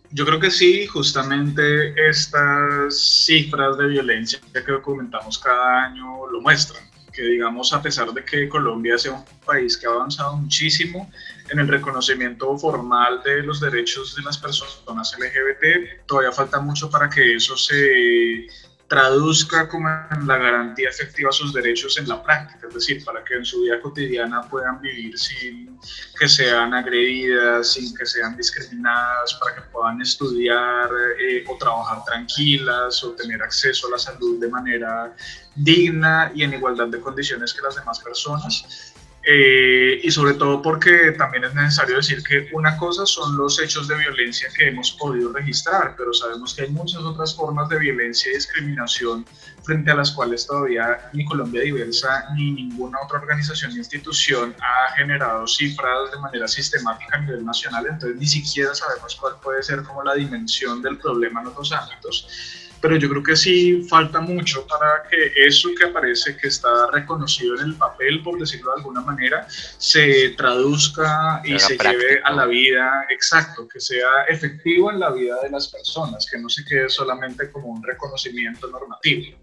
Yo 0.09 0.25
creo 0.25 0.39
que 0.39 0.49
sí, 0.49 0.87
justamente 0.87 1.93
estas 2.09 2.97
cifras 3.25 3.77
de 3.77 3.89
violencia 3.89 4.39
que 4.51 4.71
documentamos 4.71 5.37
cada 5.37 5.83
año 5.83 6.25
lo 6.25 6.41
muestran, 6.41 6.83
que 7.13 7.21
digamos 7.21 7.71
a 7.73 7.81
pesar 7.81 8.11
de 8.11 8.25
que 8.25 8.49
Colombia 8.49 8.97
sea 8.97 9.13
un 9.13 9.23
país 9.45 9.77
que 9.77 9.85
ha 9.87 9.91
avanzado 9.91 10.35
muchísimo, 10.35 11.09
en 11.49 11.59
el 11.59 11.67
reconocimiento 11.67 12.57
formal 12.57 13.21
de 13.23 13.43
los 13.43 13.59
derechos 13.59 14.15
de 14.15 14.23
las 14.23 14.37
personas 14.37 15.15
LGBT. 15.17 16.05
Todavía 16.05 16.31
falta 16.31 16.59
mucho 16.59 16.89
para 16.89 17.09
que 17.09 17.35
eso 17.35 17.55
se 17.55 18.47
traduzca 18.87 19.67
como 19.67 19.89
en 19.89 20.27
la 20.27 20.37
garantía 20.37 20.89
efectiva 20.89 21.31
sus 21.31 21.53
derechos 21.53 21.97
en 21.97 22.07
la 22.07 22.21
práctica, 22.21 22.67
es 22.67 22.73
decir, 22.73 23.03
para 23.03 23.23
que 23.23 23.35
en 23.35 23.45
su 23.45 23.61
vida 23.61 23.81
cotidiana 23.81 24.41
puedan 24.49 24.79
vivir 24.81 25.17
sin 25.17 25.79
que 26.19 26.27
sean 26.27 26.73
agredidas, 26.73 27.73
sin 27.73 27.95
que 27.95 28.05
sean 28.05 28.37
discriminadas, 28.37 29.33
para 29.35 29.55
que 29.55 29.61
puedan 29.71 30.01
estudiar 30.01 30.89
eh, 31.19 31.43
o 31.47 31.57
trabajar 31.57 32.03
tranquilas 32.05 33.03
o 33.03 33.11
tener 33.13 33.41
acceso 33.41 33.87
a 33.87 33.91
la 33.91 33.97
salud 33.97 34.39
de 34.39 34.49
manera 34.49 35.15
digna 35.55 36.31
y 36.35 36.43
en 36.43 36.53
igualdad 36.53 36.87
de 36.87 36.99
condiciones 36.99 37.53
que 37.53 37.61
las 37.61 37.75
demás 37.75 37.99
personas. 37.99 38.92
Eh, 39.25 40.01
y 40.03 40.11
sobre 40.11 40.33
todo 40.33 40.61
porque 40.61 41.13
también 41.17 41.45
es 41.45 41.55
necesario 41.55 41.95
decir 41.95 42.21
que 42.23 42.49
una 42.51 42.75
cosa 42.75 43.05
son 43.05 43.37
los 43.37 43.57
hechos 43.61 43.87
de 43.87 43.95
violencia 43.95 44.49
que 44.53 44.67
hemos 44.67 44.91
podido 44.91 45.31
registrar, 45.31 45.95
pero 45.97 46.13
sabemos 46.13 46.53
que 46.53 46.63
hay 46.63 46.69
muchas 46.71 47.01
otras 47.03 47.33
formas 47.33 47.69
de 47.69 47.79
violencia 47.79 48.29
y 48.31 48.35
discriminación 48.35 49.25
frente 49.63 49.91
a 49.91 49.95
las 49.95 50.11
cuales 50.11 50.45
todavía 50.45 51.09
ni 51.13 51.23
Colombia 51.23 51.61
Diversa 51.61 52.25
ni 52.35 52.51
ninguna 52.51 52.97
otra 53.01 53.19
organización 53.19 53.71
ni 53.71 53.77
institución 53.77 54.53
ha 54.59 54.93
generado 54.95 55.47
cifras 55.47 56.11
de 56.11 56.19
manera 56.19 56.47
sistemática 56.49 57.15
a 57.15 57.21
nivel 57.21 57.45
nacional, 57.45 57.87
entonces 57.89 58.17
ni 58.17 58.27
siquiera 58.27 58.75
sabemos 58.75 59.15
cuál 59.15 59.35
puede 59.41 59.63
ser 59.63 59.83
como 59.83 60.03
la 60.03 60.15
dimensión 60.15 60.81
del 60.81 60.97
problema 60.97 61.39
en 61.39 61.47
otros 61.47 61.71
ámbitos 61.71 62.62
pero 62.83 62.97
yo 62.97 63.09
creo 63.09 63.23
que 63.23 63.37
sí 63.37 63.87
falta 63.87 64.19
mucho 64.19 64.67
para 64.67 65.03
que 65.09 65.31
eso 65.37 65.69
que 65.79 65.85
aparece, 65.85 66.35
que 66.35 66.49
está 66.49 66.91
reconocido 66.91 67.55
en 67.55 67.69
el 67.69 67.75
papel, 67.75 68.21
por 68.21 68.37
decirlo 68.37 68.71
de 68.71 68.77
alguna 68.79 68.99
manera, 68.99 69.47
se 69.47 70.31
traduzca 70.31 71.41
y 71.45 71.57
se 71.59 71.77
lleve 71.77 72.21
a 72.21 72.33
la 72.33 72.45
vida, 72.45 73.05
exacto, 73.09 73.69
que 73.69 73.79
sea 73.79 74.25
efectivo 74.27 74.91
en 74.91 74.99
la 74.99 75.11
vida 75.11 75.37
de 75.41 75.49
las 75.49 75.69
personas, 75.69 76.27
que 76.29 76.37
no 76.37 76.49
se 76.49 76.65
quede 76.65 76.89
solamente 76.89 77.49
como 77.51 77.69
un 77.69 77.81
reconocimiento 77.81 78.67
normativo. 78.67 79.42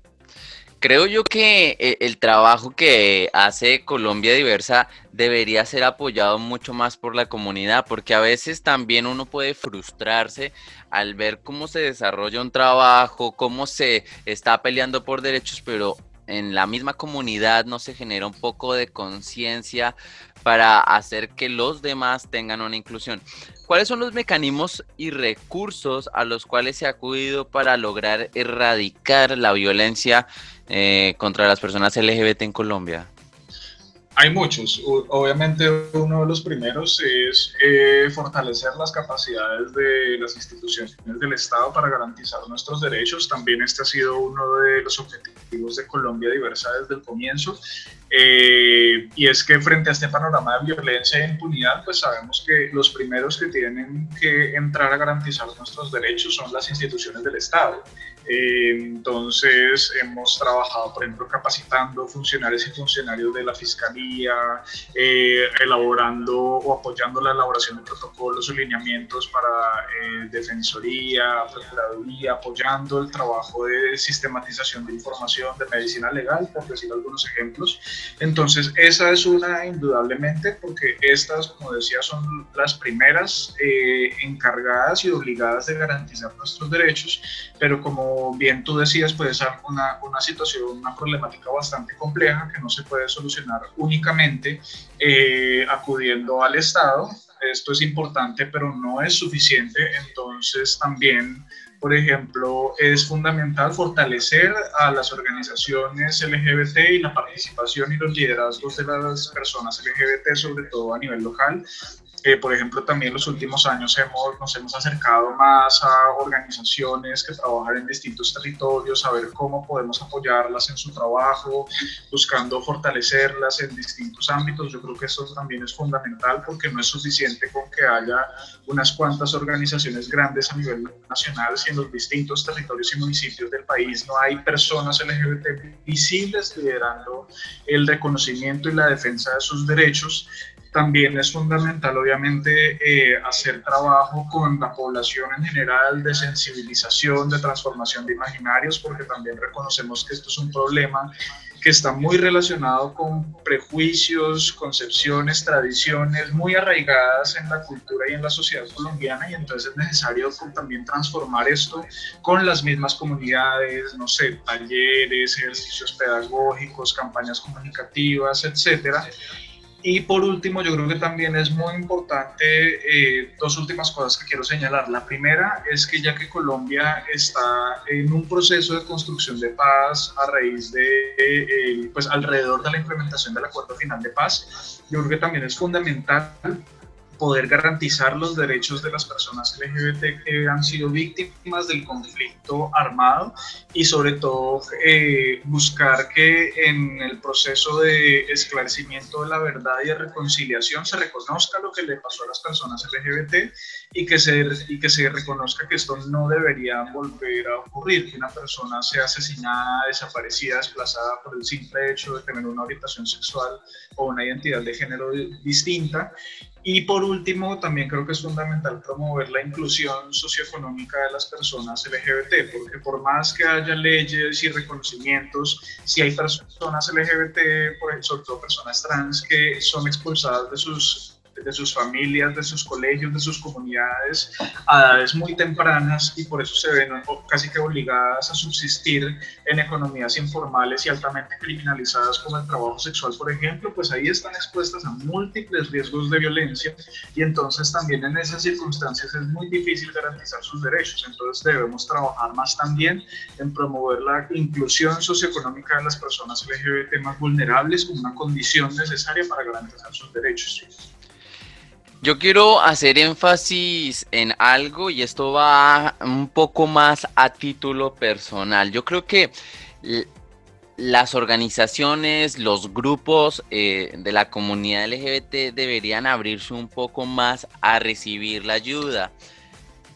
Creo 0.81 1.05
yo 1.05 1.25
que 1.25 1.77
eh, 1.79 1.99
el 2.01 2.17
trabajo 2.17 2.71
que 2.71 3.29
hace 3.35 3.85
Colombia 3.85 4.33
Diversa 4.33 4.89
debería 5.13 5.67
ser 5.67 5.85
apoyado 5.85 6.39
mucho 6.39 6.73
más 6.73 6.97
por 6.97 7.15
la 7.15 7.27
comunidad, 7.27 7.85
porque 7.87 8.15
a 8.15 8.21
veces 8.21 8.63
también 8.63 9.05
uno 9.05 9.27
puede 9.27 9.53
frustrarse 9.53 10.55
al 10.89 11.15
ver 11.15 11.41
cómo 11.43 11.69
se 11.69 11.81
desarrolla 11.81 12.41
un 12.41 12.51
trabajo, 12.51 13.33
cómo 13.33 13.67
se 13.67 14.07
está 14.25 14.63
peleando 14.63 15.05
por 15.05 15.21
derechos, 15.21 15.61
pero 15.63 15.99
en 16.27 16.55
la 16.55 16.67
misma 16.67 16.95
comunidad 16.95 17.67
no 17.67 17.79
se 17.79 17.93
genera 17.93 18.27
un 18.27 18.33
poco 18.33 18.73
de 18.73 18.89
conciencia 18.89 19.97
para 20.43 20.81
hacer 20.81 21.31
que 21.31 21.49
los 21.49 21.83
demás 21.83 22.29
tengan 22.31 22.63
una 22.63 22.77
inclusión. 22.77 23.21
¿Cuáles 23.67 23.89
son 23.89 24.01
los 24.01 24.15
mecanismos 24.15 24.85
y 24.97 25.11
recursos 25.11 26.09
a 26.15 26.25
los 26.25 26.47
cuales 26.47 26.77
se 26.77 26.87
ha 26.87 26.91
acudido 26.91 27.49
para 27.49 27.77
lograr 27.77 28.31
erradicar 28.35 29.37
la 29.37 29.53
violencia 29.53 30.27
eh, 30.71 31.15
contra 31.19 31.47
las 31.47 31.61
personas 31.61 31.97
LGBT 31.97 32.43
en 32.43 32.53
Colombia? 32.53 33.07
Hay 34.17 34.31
muchos. 34.31 34.83
Obviamente 34.87 35.71
uno 35.95 36.21
de 36.21 36.27
los 36.27 36.43
primeros 36.43 37.01
es 37.01 37.55
eh, 37.65 38.11
fortalecer 38.11 38.71
las 38.79 38.93
capacidades 38.93 39.73
de 39.73 40.19
las 40.19 40.37
instituciones 40.37 40.97
del 41.05 41.33
Estado 41.33 41.73
para 41.73 41.89
garantizar 41.89 42.41
nuestros 42.49 42.81
derechos. 42.81 43.29
También 43.29 43.63
este 43.63 43.83
ha 43.83 43.85
sido 43.85 44.19
uno 44.19 44.57
de 44.59 44.83
los 44.83 44.99
objetivos 44.99 45.77
de 45.77 45.87
Colombia 45.87 46.31
Diversa 46.31 46.69
desde 46.81 46.97
el 46.97 47.03
comienzo. 47.03 47.59
Eh, 48.11 49.09
y 49.15 49.29
es 49.29 49.45
que 49.45 49.61
frente 49.61 49.91
a 49.91 49.93
este 49.93 50.09
panorama 50.09 50.59
de 50.59 50.75
violencia 50.75 51.25
e 51.25 51.29
impunidad, 51.29 51.85
pues 51.85 52.01
sabemos 52.01 52.45
que 52.45 52.71
los 52.73 52.91
primeros 52.91 53.39
que 53.39 53.47
tienen 53.47 54.09
que 54.21 54.55
entrar 54.57 54.93
a 54.93 54.97
garantizar 54.97 55.47
nuestros 55.57 55.93
derechos 55.93 56.35
son 56.35 56.53
las 56.53 56.69
instituciones 56.69 57.23
del 57.23 57.37
Estado. 57.37 57.85
Eh, 58.27 58.77
entonces 58.79 59.93
hemos 60.01 60.39
trabajado, 60.39 60.93
por 60.93 61.05
ejemplo, 61.05 61.27
capacitando 61.27 62.07
funcionarios 62.07 62.67
y 62.67 62.71
funcionarios 62.71 63.35
de 63.35 63.45
la 63.45 63.55
Fiscalía, 63.55 64.63
eh, 64.95 65.49
elaborando 65.61 66.39
o 66.39 66.79
apoyando 66.79 67.21
la 67.21 67.33
elaboración 67.33 67.79
de 67.79 67.83
protocolos 67.83 68.49
o 68.51 68.53
lineamientos 68.53 69.27
para 69.29 69.49
eh, 70.01 70.29
Defensoría, 70.31 71.45
Procuraduría, 71.53 72.35
apoyando 72.35 73.01
el 73.01 73.11
trabajo 73.11 73.67
de 73.67 73.97
sistematización 73.97 74.87
de 74.87 74.95
información 74.95 75.57
de 75.59 75.67
medicina 75.67 76.13
legal, 76.13 76.49
por 76.53 76.67
decir 76.67 76.93
algunos 76.93 77.27
ejemplos. 77.27 77.81
Entonces, 78.21 78.73
esa 78.77 79.11
es 79.11 79.27
una 79.27 79.65
indudablemente, 79.67 80.53
porque 80.61 80.97
estas, 81.01 81.49
como 81.49 81.73
decía, 81.73 82.03
son 82.03 82.47
las 82.55 82.75
primeras 82.75 83.55
encargadas 84.23 85.05
y 85.05 85.11
obligadas 85.11 85.67
de 85.67 85.75
garantizar 85.75 86.35
nuestros 86.37 86.71
derechos, 86.71 87.23
pero 87.59 87.81
como 87.81 88.37
bien 88.37 88.65
tú 88.65 88.77
decías, 88.77 89.13
puede 89.13 89.35
ser 89.35 89.49
una, 89.69 89.99
una 90.03 90.21
situación, 90.21 90.79
una 90.79 90.95
problemática 90.95 91.51
bastante 91.51 91.95
compleja 91.97 92.51
que 92.55 92.61
no 92.61 92.69
se 92.69 92.83
puede 92.83 93.09
solucionar 93.09 93.63
únicamente 93.77 94.61
eh, 94.99 95.67
acudiendo 95.69 96.43
al 96.43 96.55
Estado. 96.55 97.09
Esto 97.41 97.73
es 97.73 97.83
importante, 97.83 98.47
pero 98.47 98.75
no 98.75 99.01
es 99.03 99.15
suficiente. 99.15 99.81
Entonces 100.07 100.79
también, 100.79 101.45
por 101.81 101.95
ejemplo, 101.95 102.75
es 102.79 103.09
fundamental 103.09 103.73
fortalecer 103.73 104.55
a 104.79 104.91
las 104.91 105.13
organizaciones 105.13 106.23
LGBT 106.23 106.77
y 106.91 106.99
la 106.99 107.15
participación 107.15 107.93
y 107.93 107.97
los 107.97 108.15
liderazgos 108.15 108.77
de 108.77 108.85
las 108.85 109.29
personas 109.29 109.83
LGBT, 109.83 110.37
sobre 110.37 110.65
todo 110.65 110.95
a 110.95 110.99
nivel 110.99 111.23
local, 111.23 111.65
eh, 112.23 112.37
por 112.37 112.53
ejemplo, 112.53 112.85
también 112.85 113.09
en 113.09 113.15
los 113.15 113.27
últimos 113.27 113.67
años 113.67 113.97
hemos, 113.99 114.39
nos 114.39 114.55
hemos 114.57 114.75
acercado 114.75 115.31
más 115.37 115.83
a 115.83 116.11
organizaciones 116.19 117.25
que 117.25 117.35
trabajan 117.35 117.79
en 117.79 117.87
distintos 117.87 118.35
territorios, 118.35 119.05
a 119.07 119.13
ver 119.13 119.31
cómo 119.33 119.67
podemos 119.67 120.03
apoyarlas 120.03 120.69
en 120.69 120.77
su 120.77 120.93
trabajo, 120.93 121.67
buscando 122.11 122.61
fortalecerlas 122.61 123.63
en 123.63 123.75
distintos 123.75 124.29
ámbitos. 124.29 124.71
Yo 124.71 124.83
creo 124.83 124.95
que 124.97 125.07
eso 125.07 125.33
también 125.35 125.63
es 125.63 125.75
fundamental 125.75 126.43
porque 126.45 126.71
no 126.71 126.81
es 126.81 126.87
suficiente 126.87 127.51
con 127.51 127.71
que 127.71 127.87
haya 127.87 128.27
unas 128.67 128.93
cuantas 128.93 129.33
organizaciones 129.33 130.11
grandes 130.11 130.53
a 130.53 130.57
nivel 130.57 130.85
nacional, 131.09 131.57
si 131.71 131.77
en 131.77 131.77
los 131.77 131.93
distintos 131.93 132.45
territorios 132.45 132.95
y 132.95 132.99
municipios 132.99 133.51
del 133.51 133.65
país 133.65 134.07
no 134.07 134.19
hay 134.19 134.37
personas 134.39 135.01
LGBT 135.01 135.85
visibles 135.85 136.57
liderando 136.57 137.29
el 137.67 137.87
reconocimiento 137.87 138.69
y 138.69 138.75
la 138.75 138.89
defensa 138.89 139.35
de 139.35 139.41
sus 139.41 139.67
derechos. 139.67 140.29
También 140.73 141.19
es 141.19 141.33
fundamental, 141.33 141.97
obviamente, 141.99 142.79
eh, 142.81 143.17
hacer 143.25 143.61
trabajo 143.63 144.29
con 144.31 144.61
la 144.61 144.73
población 144.73 145.29
en 145.37 145.45
general 145.45 146.03
de 146.03 146.15
sensibilización, 146.15 147.29
de 147.29 147.41
transformación 147.41 148.07
de 148.07 148.13
imaginarios, 148.13 148.79
porque 148.79 149.03
también 149.05 149.37
reconocemos 149.37 150.05
que 150.05 150.15
esto 150.15 150.29
es 150.29 150.39
un 150.39 150.53
problema 150.53 151.11
que 151.61 151.71
está 151.71 151.93
muy 151.93 152.17
relacionado 152.17 152.95
con 152.95 153.35
prejuicios, 153.45 154.53
concepciones, 154.53 155.45
tradiciones 155.45 156.33
muy 156.33 156.55
arraigadas 156.55 157.37
en 157.37 157.49
la 157.49 157.63
cultura 157.63 158.07
y 158.09 158.15
en 158.15 158.23
la 158.23 158.31
sociedad 158.31 158.67
colombiana 158.75 159.31
y 159.31 159.35
entonces 159.35 159.71
es 159.71 159.77
necesario 159.77 160.31
también 160.55 160.85
transformar 160.85 161.49
esto 161.49 161.85
con 162.23 162.45
las 162.47 162.63
mismas 162.65 162.95
comunidades, 162.95 163.95
no 163.95 164.09
sé, 164.09 164.41
talleres, 164.47 165.37
ejercicios 165.39 165.93
pedagógicos, 165.93 166.95
campañas 166.95 167.41
comunicativas, 167.41 168.45
etcétera 168.45 169.07
y 169.83 170.01
por 170.01 170.23
último, 170.23 170.63
yo 170.63 170.75
creo 170.75 170.89
que 170.89 170.97
también 170.97 171.37
es 171.37 171.51
muy 171.51 171.75
importante 171.75 172.45
eh, 172.45 173.35
dos 173.39 173.57
últimas 173.59 173.91
cosas 173.91 174.23
que 174.23 174.29
quiero 174.29 174.45
señalar. 174.45 174.89
La 174.89 175.05
primera 175.05 175.65
es 175.71 175.87
que 175.87 176.01
ya 176.01 176.15
que 176.15 176.29
Colombia 176.29 177.05
está 177.13 177.83
en 177.89 178.13
un 178.13 178.29
proceso 178.29 178.79
de 178.79 178.85
construcción 178.85 179.41
de 179.41 179.51
paz 179.51 180.15
a 180.17 180.31
raíz 180.31 180.73
de, 180.73 181.15
eh, 181.19 181.91
pues 181.93 182.07
alrededor 182.09 182.63
de 182.63 182.71
la 182.71 182.79
implementación 182.79 183.35
del 183.35 183.45
acuerdo 183.45 183.75
final 183.75 184.03
de 184.03 184.11
paz, 184.11 184.83
yo 184.91 184.99
creo 184.99 185.09
que 185.09 185.17
también 185.17 185.45
es 185.45 185.57
fundamental 185.57 186.33
poder 187.21 187.47
garantizar 187.47 188.17
los 188.17 188.35
derechos 188.35 188.83
de 188.83 188.91
las 188.91 189.05
personas 189.05 189.61
LGBT 189.61 190.25
que 190.25 190.49
han 190.49 190.65
sido 190.65 190.89
víctimas 190.89 191.69
del 191.69 191.85
conflicto 191.85 192.71
armado 192.75 193.35
y 193.75 193.85
sobre 193.85 194.13
todo 194.13 194.63
eh, 194.83 195.43
buscar 195.45 196.09
que 196.09 196.51
en 196.57 197.03
el 197.03 197.21
proceso 197.21 197.81
de 197.81 198.23
esclarecimiento 198.23 199.23
de 199.23 199.29
la 199.29 199.39
verdad 199.39 199.75
y 199.85 199.89
de 199.89 199.97
reconciliación 199.97 200.87
se 200.87 200.97
reconozca 200.97 201.59
lo 201.61 201.71
que 201.71 201.83
le 201.83 201.97
pasó 201.97 202.25
a 202.25 202.29
las 202.29 202.41
personas 202.41 202.89
LGBT 202.91 203.53
y 203.93 204.07
que 204.07 204.19
se, 204.19 204.47
y 204.69 204.81
que 204.81 204.89
se 204.89 205.11
reconozca 205.11 205.69
que 205.69 205.75
esto 205.75 205.99
no 206.09 206.27
debería 206.27 206.85
volver 206.93 207.49
a 207.49 207.59
ocurrir, 207.59 208.11
que 208.11 208.17
una 208.17 208.31
persona 208.31 208.81
sea 208.81 209.05
asesinada, 209.05 209.87
desaparecida, 209.89 210.57
desplazada 210.57 211.21
por 211.23 211.37
el 211.37 211.45
simple 211.45 211.91
hecho 211.91 212.17
de 212.17 212.23
tener 212.23 212.47
una 212.47 212.63
orientación 212.63 213.07
sexual 213.07 213.61
o 213.97 214.07
una 214.07 214.25
identidad 214.25 214.63
de 214.63 214.73
género 214.73 215.11
distinta 215.45 216.13
y 216.63 216.83
por 216.83 217.03
último, 217.03 217.59
también 217.59 217.89
creo 217.89 218.05
que 218.05 218.13
es 218.13 218.23
fundamental 218.23 218.83
promover 218.83 219.31
la 219.31 219.43
inclusión 219.43 220.13
socioeconómica 220.13 220.99
de 221.07 221.13
las 221.13 221.27
personas 221.27 221.87
LGBT, 221.87 222.53
porque 222.53 222.79
por 222.79 223.01
más 223.03 223.33
que 223.33 223.45
haya 223.45 223.75
leyes 223.75 224.43
y 224.43 224.49
reconocimientos, 224.49 225.61
si 225.85 226.03
hay 226.03 226.11
personas 226.11 226.93
LGBT, 226.93 227.39
sobre 228.01 228.25
todo 228.25 228.41
personas 228.41 228.83
trans, 228.83 229.23
que 229.23 229.61
son 229.61 229.87
expulsadas 229.87 230.51
de 230.51 230.57
sus 230.57 231.20
de 231.45 231.53
sus 231.53 231.75
familias, 231.75 232.35
de 232.37 232.43
sus 232.43 232.65
colegios, 232.65 233.13
de 233.13 233.21
sus 233.21 233.39
comunidades 233.39 234.33
a 234.67 234.81
edades 234.81 235.15
muy 235.15 235.35
tempranas 235.37 236.13
y 236.17 236.25
por 236.25 236.43
eso 236.43 236.55
se 236.55 236.73
ven 236.73 236.91
casi 237.29 237.49
que 237.51 237.59
obligadas 237.59 238.31
a 238.31 238.35
subsistir 238.35 239.19
en 239.47 239.59
economías 239.59 240.17
informales 240.19 240.87
y 240.87 240.89
altamente 240.89 241.35
criminalizadas 241.41 242.19
como 242.21 242.39
el 242.39 242.47
trabajo 242.47 242.79
sexual, 242.79 243.15
por 243.17 243.31
ejemplo, 243.31 243.73
pues 243.75 243.91
ahí 243.93 244.09
están 244.09 244.35
expuestas 244.35 244.85
a 244.85 244.91
múltiples 244.91 245.71
riesgos 245.71 246.11
de 246.11 246.19
violencia 246.19 246.75
y 247.15 247.23
entonces 247.23 247.73
también 247.73 248.05
en 248.05 248.17
esas 248.19 248.43
circunstancias 248.43 249.15
es 249.15 249.23
muy 249.29 249.49
difícil 249.49 249.91
garantizar 249.93 250.43
sus 250.43 250.63
derechos. 250.63 251.05
Entonces 251.07 251.43
debemos 251.45 251.87
trabajar 251.87 252.35
más 252.35 252.57
también 252.57 253.03
en 253.39 253.53
promover 253.53 254.01
la 254.03 254.27
inclusión 254.35 255.01
socioeconómica 255.01 255.79
de 255.79 255.85
las 255.85 255.97
personas 255.97 256.47
LGBT 256.47 257.03
más 257.03 257.19
vulnerables 257.19 257.85
como 257.85 258.01
una 258.01 258.15
condición 258.15 258.75
necesaria 258.77 259.25
para 259.29 259.45
garantizar 259.45 259.93
sus 259.95 260.13
derechos. 260.13 260.91
Yo 262.03 262.19
quiero 262.19 262.63
hacer 262.63 262.97
énfasis 262.99 264.07
en 264.11 264.35
algo 264.39 264.89
y 264.89 265.03
esto 265.03 265.33
va 265.33 265.97
un 266.01 266.29
poco 266.29 266.67
más 266.67 267.07
a 267.15 267.29
título 267.29 267.95
personal. 267.95 268.73
Yo 268.73 268.87
creo 268.87 269.05
que 269.05 269.31
las 270.79 271.15
organizaciones, 271.15 272.39
los 272.39 272.73
grupos 272.73 273.45
eh, 273.51 273.93
de 273.99 274.13
la 274.13 274.31
comunidad 274.31 274.89
LGBT 274.89 275.55
deberían 275.55 276.07
abrirse 276.07 276.55
un 276.55 276.69
poco 276.69 277.05
más 277.05 277.47
a 277.61 277.79
recibir 277.79 278.47
la 278.47 278.55
ayuda. 278.55 279.13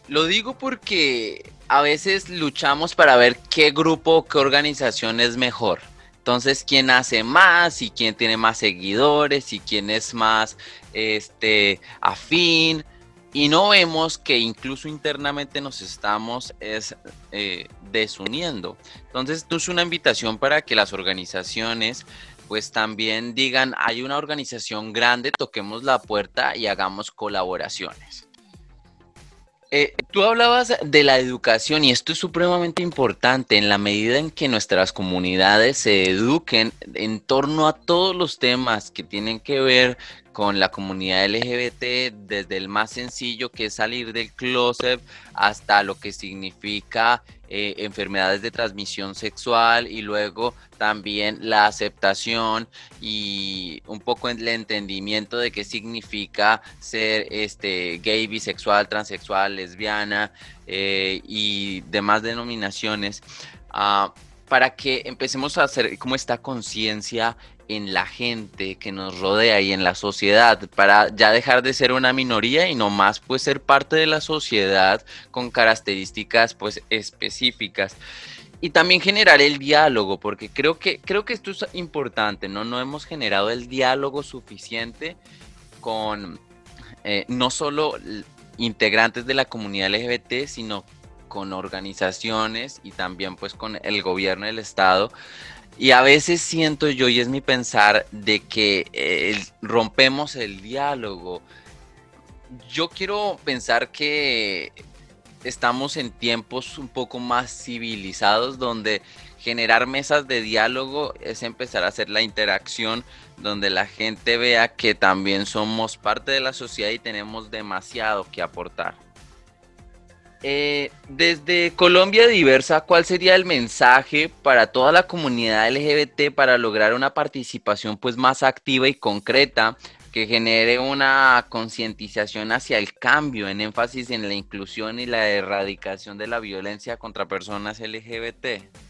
Lo 0.06 0.26
digo 0.26 0.58
porque 0.58 1.50
a 1.68 1.80
veces 1.80 2.28
luchamos 2.28 2.94
para 2.94 3.16
ver 3.16 3.38
qué 3.48 3.70
grupo, 3.70 4.26
qué 4.26 4.36
organización 4.36 5.20
es 5.20 5.38
mejor. 5.38 5.80
Entonces, 6.24 6.64
quién 6.66 6.88
hace 6.88 7.22
más 7.22 7.82
y 7.82 7.90
quién 7.90 8.14
tiene 8.14 8.38
más 8.38 8.56
seguidores 8.56 9.52
y 9.52 9.60
quién 9.60 9.90
es 9.90 10.14
más 10.14 10.56
este, 10.94 11.82
afín. 12.00 12.82
Y 13.34 13.50
no 13.50 13.68
vemos 13.68 14.16
que 14.16 14.38
incluso 14.38 14.88
internamente 14.88 15.60
nos 15.60 15.82
estamos 15.82 16.54
es, 16.60 16.96
eh, 17.30 17.68
desuniendo. 17.92 18.78
Entonces, 19.06 19.42
esto 19.42 19.56
es 19.56 19.68
una 19.68 19.82
invitación 19.82 20.38
para 20.38 20.62
que 20.62 20.74
las 20.74 20.94
organizaciones 20.94 22.06
pues 22.48 22.72
también 22.72 23.34
digan, 23.34 23.74
hay 23.76 24.00
una 24.00 24.16
organización 24.16 24.94
grande, 24.94 25.30
toquemos 25.30 25.84
la 25.84 26.00
puerta 26.00 26.56
y 26.56 26.68
hagamos 26.68 27.10
colaboraciones. 27.10 28.23
Eh, 29.70 29.94
tú 30.12 30.22
hablabas 30.22 30.74
de 30.84 31.02
la 31.02 31.18
educación 31.18 31.84
y 31.84 31.90
esto 31.90 32.12
es 32.12 32.18
supremamente 32.18 32.82
importante 32.82 33.56
en 33.56 33.68
la 33.68 33.78
medida 33.78 34.18
en 34.18 34.30
que 34.30 34.48
nuestras 34.48 34.92
comunidades 34.92 35.78
se 35.78 36.10
eduquen 36.10 36.72
en 36.94 37.20
torno 37.20 37.66
a 37.66 37.72
todos 37.72 38.14
los 38.14 38.38
temas 38.38 38.90
que 38.90 39.02
tienen 39.02 39.40
que 39.40 39.60
ver 39.60 39.98
con 40.34 40.58
la 40.58 40.68
comunidad 40.68 41.26
LGBT, 41.28 42.12
desde 42.12 42.56
el 42.56 42.68
más 42.68 42.90
sencillo 42.90 43.50
que 43.50 43.66
es 43.66 43.74
salir 43.74 44.12
del 44.12 44.32
closet 44.32 45.00
hasta 45.32 45.84
lo 45.84 45.94
que 45.98 46.12
significa 46.12 47.22
eh, 47.48 47.74
enfermedades 47.78 48.42
de 48.42 48.50
transmisión 48.50 49.14
sexual 49.14 49.86
y 49.86 50.02
luego 50.02 50.52
también 50.76 51.38
la 51.40 51.66
aceptación 51.66 52.68
y 53.00 53.80
un 53.86 54.00
poco 54.00 54.28
el 54.28 54.46
entendimiento 54.48 55.38
de 55.38 55.52
qué 55.52 55.62
significa 55.62 56.60
ser 56.80 57.28
este 57.30 58.00
gay, 58.02 58.26
bisexual, 58.26 58.88
transexual, 58.88 59.54
lesbiana 59.54 60.32
eh, 60.66 61.22
y 61.24 61.82
demás 61.82 62.22
denominaciones. 62.22 63.22
Ah, 63.70 64.12
para 64.48 64.74
que 64.74 65.02
empecemos 65.06 65.58
a 65.58 65.64
hacer 65.64 65.98
como 65.98 66.14
esta 66.14 66.38
conciencia 66.38 67.36
en 67.68 67.92
la 67.94 68.06
gente 68.06 68.76
que 68.76 68.92
nos 68.92 69.18
rodea 69.18 69.60
y 69.60 69.72
en 69.72 69.84
la 69.84 69.94
sociedad 69.94 70.68
para 70.74 71.14
ya 71.14 71.30
dejar 71.30 71.62
de 71.62 71.72
ser 71.72 71.92
una 71.92 72.12
minoría 72.12 72.68
y 72.68 72.74
no 72.74 72.90
más 72.90 73.20
pues 73.20 73.42
ser 73.42 73.60
parte 73.60 73.96
de 73.96 74.06
la 74.06 74.20
sociedad 74.20 75.04
con 75.30 75.50
características 75.50 76.54
pues 76.54 76.82
específicas. 76.90 77.96
Y 78.60 78.70
también 78.70 79.00
generar 79.00 79.42
el 79.42 79.58
diálogo 79.58 80.18
porque 80.18 80.48
creo 80.48 80.78
que 80.78 80.98
creo 80.98 81.24
que 81.24 81.34
esto 81.34 81.50
es 81.50 81.66
importante 81.74 82.48
no 82.48 82.64
no 82.64 82.80
hemos 82.80 83.04
generado 83.04 83.50
el 83.50 83.68
diálogo 83.68 84.22
suficiente 84.22 85.16
con 85.80 86.40
eh, 87.02 87.24
no 87.28 87.50
solo 87.50 87.94
integrantes 88.56 89.26
de 89.26 89.34
la 89.34 89.44
comunidad 89.44 89.90
LGBT 89.90 90.46
sino 90.46 90.84
con 91.28 91.52
organizaciones 91.52 92.80
y 92.84 92.92
también 92.92 93.36
pues 93.36 93.54
con 93.54 93.78
el 93.82 94.02
gobierno 94.02 94.46
del 94.46 94.60
estado 94.60 95.12
y 95.78 95.90
a 95.90 96.02
veces 96.02 96.40
siento 96.40 96.88
yo, 96.88 97.08
y 97.08 97.20
es 97.20 97.28
mi 97.28 97.40
pensar, 97.40 98.06
de 98.12 98.40
que 98.40 98.86
eh, 98.92 99.44
rompemos 99.60 100.36
el 100.36 100.60
diálogo. 100.60 101.42
Yo 102.70 102.88
quiero 102.88 103.38
pensar 103.44 103.90
que 103.90 104.72
estamos 105.42 105.96
en 105.96 106.10
tiempos 106.10 106.78
un 106.78 106.88
poco 106.88 107.18
más 107.18 107.50
civilizados 107.50 108.58
donde 108.58 109.02
generar 109.38 109.86
mesas 109.86 110.26
de 110.26 110.40
diálogo 110.40 111.12
es 111.20 111.42
empezar 111.42 111.84
a 111.84 111.88
hacer 111.88 112.08
la 112.08 112.22
interacción 112.22 113.04
donde 113.36 113.68
la 113.68 113.86
gente 113.86 114.38
vea 114.38 114.68
que 114.68 114.94
también 114.94 115.44
somos 115.44 115.98
parte 115.98 116.32
de 116.32 116.40
la 116.40 116.54
sociedad 116.54 116.90
y 116.90 116.98
tenemos 116.98 117.50
demasiado 117.50 118.26
que 118.30 118.40
aportar. 118.40 118.94
Eh, 120.46 120.90
desde 121.08 121.72
Colombia 121.74 122.26
Diversa, 122.26 122.82
¿cuál 122.82 123.06
sería 123.06 123.34
el 123.34 123.46
mensaje 123.46 124.28
para 124.28 124.66
toda 124.66 124.92
la 124.92 125.06
comunidad 125.06 125.70
LGBT 125.70 126.34
para 126.34 126.58
lograr 126.58 126.92
una 126.92 127.14
participación 127.14 127.96
pues 127.96 128.18
más 128.18 128.42
activa 128.42 128.86
y 128.86 128.92
concreta 128.92 129.78
que 130.12 130.26
genere 130.26 130.78
una 130.78 131.46
concientización 131.48 132.52
hacia 132.52 132.76
el 132.76 132.92
cambio 132.92 133.48
en 133.48 133.62
énfasis 133.62 134.10
en 134.10 134.28
la 134.28 134.34
inclusión 134.34 135.00
y 135.00 135.06
la 135.06 135.30
erradicación 135.30 136.18
de 136.18 136.26
la 136.26 136.40
violencia 136.40 136.98
contra 136.98 137.26
personas 137.26 137.80
LGBT? 137.80 138.83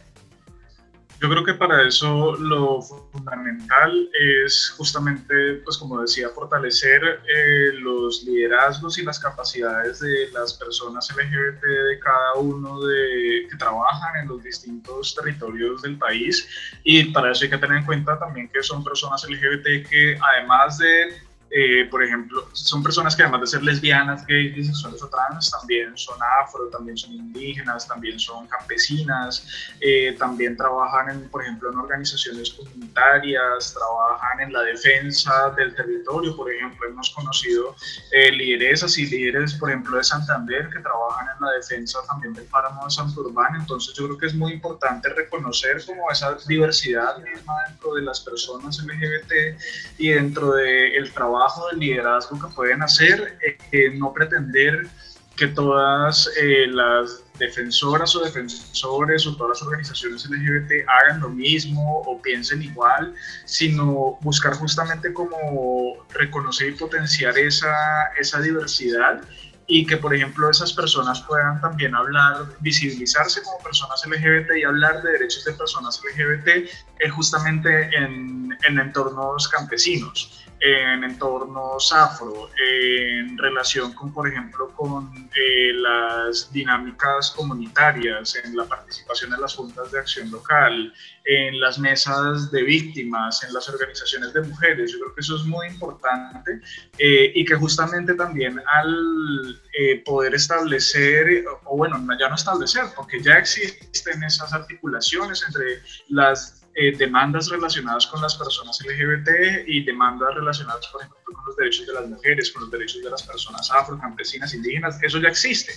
Yo 1.25 1.31
creo 1.31 1.43
que 1.43 1.55
para 1.55 1.81
eso 1.89 2.37
lo 2.37 2.83
fundamental 2.83 4.11
es 4.13 4.75
justamente, 4.77 5.55
pues 5.65 5.79
como 5.79 6.03
decía, 6.03 6.29
fortalecer 6.29 7.03
eh, 7.03 7.73
los 7.79 8.25
liderazgos 8.25 8.99
y 8.99 9.05
las 9.05 9.19
capacidades 9.19 10.01
de 10.01 10.29
las 10.35 10.53
personas 10.53 11.11
LGBT 11.17 11.63
de 11.63 11.99
cada 11.99 12.35
uno 12.35 12.79
de 12.85 13.47
que 13.51 13.57
trabajan 13.57 14.17
en 14.21 14.29
los 14.29 14.43
distintos 14.43 15.15
territorios 15.15 15.81
del 15.81 15.97
país. 15.97 16.47
Y 16.83 17.05
para 17.07 17.33
eso 17.33 17.45
hay 17.45 17.51
que 17.53 17.57
tener 17.57 17.79
en 17.79 17.87
cuenta 17.87 18.19
también 18.19 18.51
que 18.51 18.63
son 18.63 18.85
personas 18.85 19.27
LGBT 19.27 19.89
que 19.89 20.19
además 20.21 20.77
de 20.77 21.24
eh, 21.57 21.87
por 21.89 22.03
ejemplo, 22.03 22.49
son 22.53 22.83
personas 22.83 23.15
que 23.15 23.23
además 23.23 23.43
de 23.43 23.47
ser 23.47 23.63
lesbianas, 23.63 24.27
gays, 24.27 24.57
bisexuales 24.57 25.01
o 25.05 25.09
trans, 25.09 25.53
también 25.53 25.97
son 25.97 26.19
afro, 26.43 26.69
también 26.69 26.97
son 26.97 27.13
indígenas, 27.13 27.87
también 27.87 28.19
son 28.19 28.49
campesinas, 28.49 29.47
eh, 29.81 30.17
también 30.19 30.57
trabajan, 30.57 31.11
en, 31.11 31.29
por 31.29 31.43
ejemplo, 31.43 31.71
en 31.71 31.79
organizaciones 31.79 32.51
comunitarias, 32.55 33.73
trabajan 33.73 34.41
en 34.41 34.53
la 34.53 34.63
defensa 34.63 35.51
del 35.57 35.73
territorio, 35.77 36.35
por 36.35 36.53
ejemplo, 36.53 36.89
hemos 36.89 37.11
conocido 37.11 37.77
eh, 38.11 38.33
lideresas 38.33 38.99
y 38.99 39.07
líderes, 39.07 39.55
por 39.55 39.71
ejemplo, 39.71 39.97
de 39.97 40.03
Santander, 40.03 40.69
que 40.71 40.81
trabajan 40.81 41.29
en 41.37 41.47
la 41.47 41.53
defensa 41.53 42.01
también 42.09 42.35
del 42.35 42.47
páramo 42.47 42.85
de 42.85 42.91
Santurbán, 42.91 43.55
entonces 43.61 43.95
yo 43.95 44.07
creo 44.07 44.19
que 44.19 44.27
es 44.27 44.35
muy 44.35 44.55
importante 44.55 45.09
reconocer 45.11 45.87
como 45.87 46.11
esa 46.11 46.37
diversidad 46.49 47.17
misma 47.19 47.55
dentro 47.69 47.95
de 47.95 48.03
las 48.03 48.19
personas 48.23 48.83
LGBT 48.83 49.57
y 49.99 50.09
dentro 50.09 50.55
del 50.55 51.13
trabajo 51.13 51.44
del 51.71 51.81
liderazgo 51.81 52.39
que 52.41 52.55
pueden 52.55 52.83
hacer, 52.83 53.39
eh, 53.73 53.91
no 53.95 54.13
pretender 54.13 54.89
que 55.37 55.49
todas 55.49 56.31
eh, 56.41 56.67
las 56.69 57.23
defensoras 57.39 58.15
o 58.15 58.21
defensores 58.21 59.27
o 59.27 59.37
todas 59.37 59.59
las 59.59 59.63
organizaciones 59.67 60.29
LGBT 60.29 60.89
hagan 60.89 61.21
lo 61.21 61.29
mismo 61.31 62.03
o 62.07 62.23
piensen 62.23 62.63
igual, 62.63 63.15
sino 63.45 64.19
buscar 64.21 64.55
justamente 64.55 65.13
como 65.13 66.05
reconocer 66.11 66.69
y 66.69 66.73
potenciar 66.73 67.37
esa, 67.37 67.75
esa 68.19 68.41
diversidad 68.41 69.23
y 69.67 69.87
que, 69.87 69.97
por 69.97 70.15
ejemplo, 70.15 70.51
esas 70.51 70.73
personas 70.73 71.23
puedan 71.23 71.61
también 71.61 71.95
hablar, 71.95 72.47
visibilizarse 72.61 73.43
como 73.43 73.59
personas 73.59 74.05
LGBT 74.07 74.57
y 74.59 74.63
hablar 74.63 75.03
de 75.03 75.13
derechos 75.13 75.45
de 75.45 75.55
personas 75.55 76.01
LGBT 76.05 76.49
eh, 76.49 77.09
justamente 77.09 77.89
en, 77.97 78.57
en 78.69 78.79
entornos 78.79 79.49
campesinos 79.49 80.44
en 80.61 81.05
entornos 81.05 81.93
afro, 81.93 82.51
en 82.57 83.37
relación 83.37 83.93
con, 83.93 84.13
por 84.13 84.29
ejemplo, 84.29 84.71
con 84.71 85.29
eh, 85.37 85.73
las 85.75 86.51
dinámicas 86.53 87.33
comunitarias, 87.33 88.37
en 88.37 88.57
la 88.57 88.65
participación 88.65 89.35
en 89.35 89.41
las 89.41 89.55
juntas 89.55 89.91
de 89.93 89.99
acción 89.99 90.31
local, 90.31 90.93
en 91.25 91.61
las 91.61 91.79
mesas 91.79 92.51
de 92.51 92.63
víctimas, 92.63 93.43
en 93.45 93.53
las 93.53 93.69
organizaciones 93.69 94.33
de 94.33 94.43
mujeres. 94.43 94.93
Yo 94.93 95.01
creo 95.01 95.15
que 95.15 95.21
eso 95.21 95.37
es 95.37 95.45
muy 95.45 95.67
importante 95.67 96.61
eh, 96.99 97.33
y 97.35 97.45
que 97.45 97.55
justamente 97.57 98.15
también 98.15 98.61
al 98.67 99.61
eh, 99.79 100.03
poder 100.05 100.35
establecer, 100.35 101.45
o 101.65 101.77
bueno, 101.77 102.01
ya 102.19 102.29
no 102.29 102.37
establecer, 102.37 102.85
porque 102.97 103.21
ya 103.21 103.35
existen 103.35 104.23
esas 104.23 104.53
articulaciones 104.53 105.45
entre 105.47 105.83
las 106.09 106.64
eh, 106.75 106.97
demandas 106.97 107.49
relacionadas 107.49 108.07
con 108.07 108.21
las 108.21 108.35
personas 108.35 108.79
LGBT 108.85 109.67
y 109.67 109.85
demandas 109.85 110.35
relacionadas, 110.35 110.87
por 110.89 111.03
ejemplo, 111.03 111.21
con 111.25 111.47
los 111.47 111.57
derechos 111.57 111.87
de 111.87 111.93
las 111.93 112.09
mujeres, 112.09 112.51
con 112.51 112.63
los 112.63 112.71
derechos 112.71 113.03
de 113.03 113.11
las 113.11 113.23
personas 113.23 113.71
afro, 113.71 113.99
campesinas, 113.99 114.55
indígenas, 114.55 114.99
eso 115.03 115.19
ya 115.19 115.29
existe. 115.29 115.73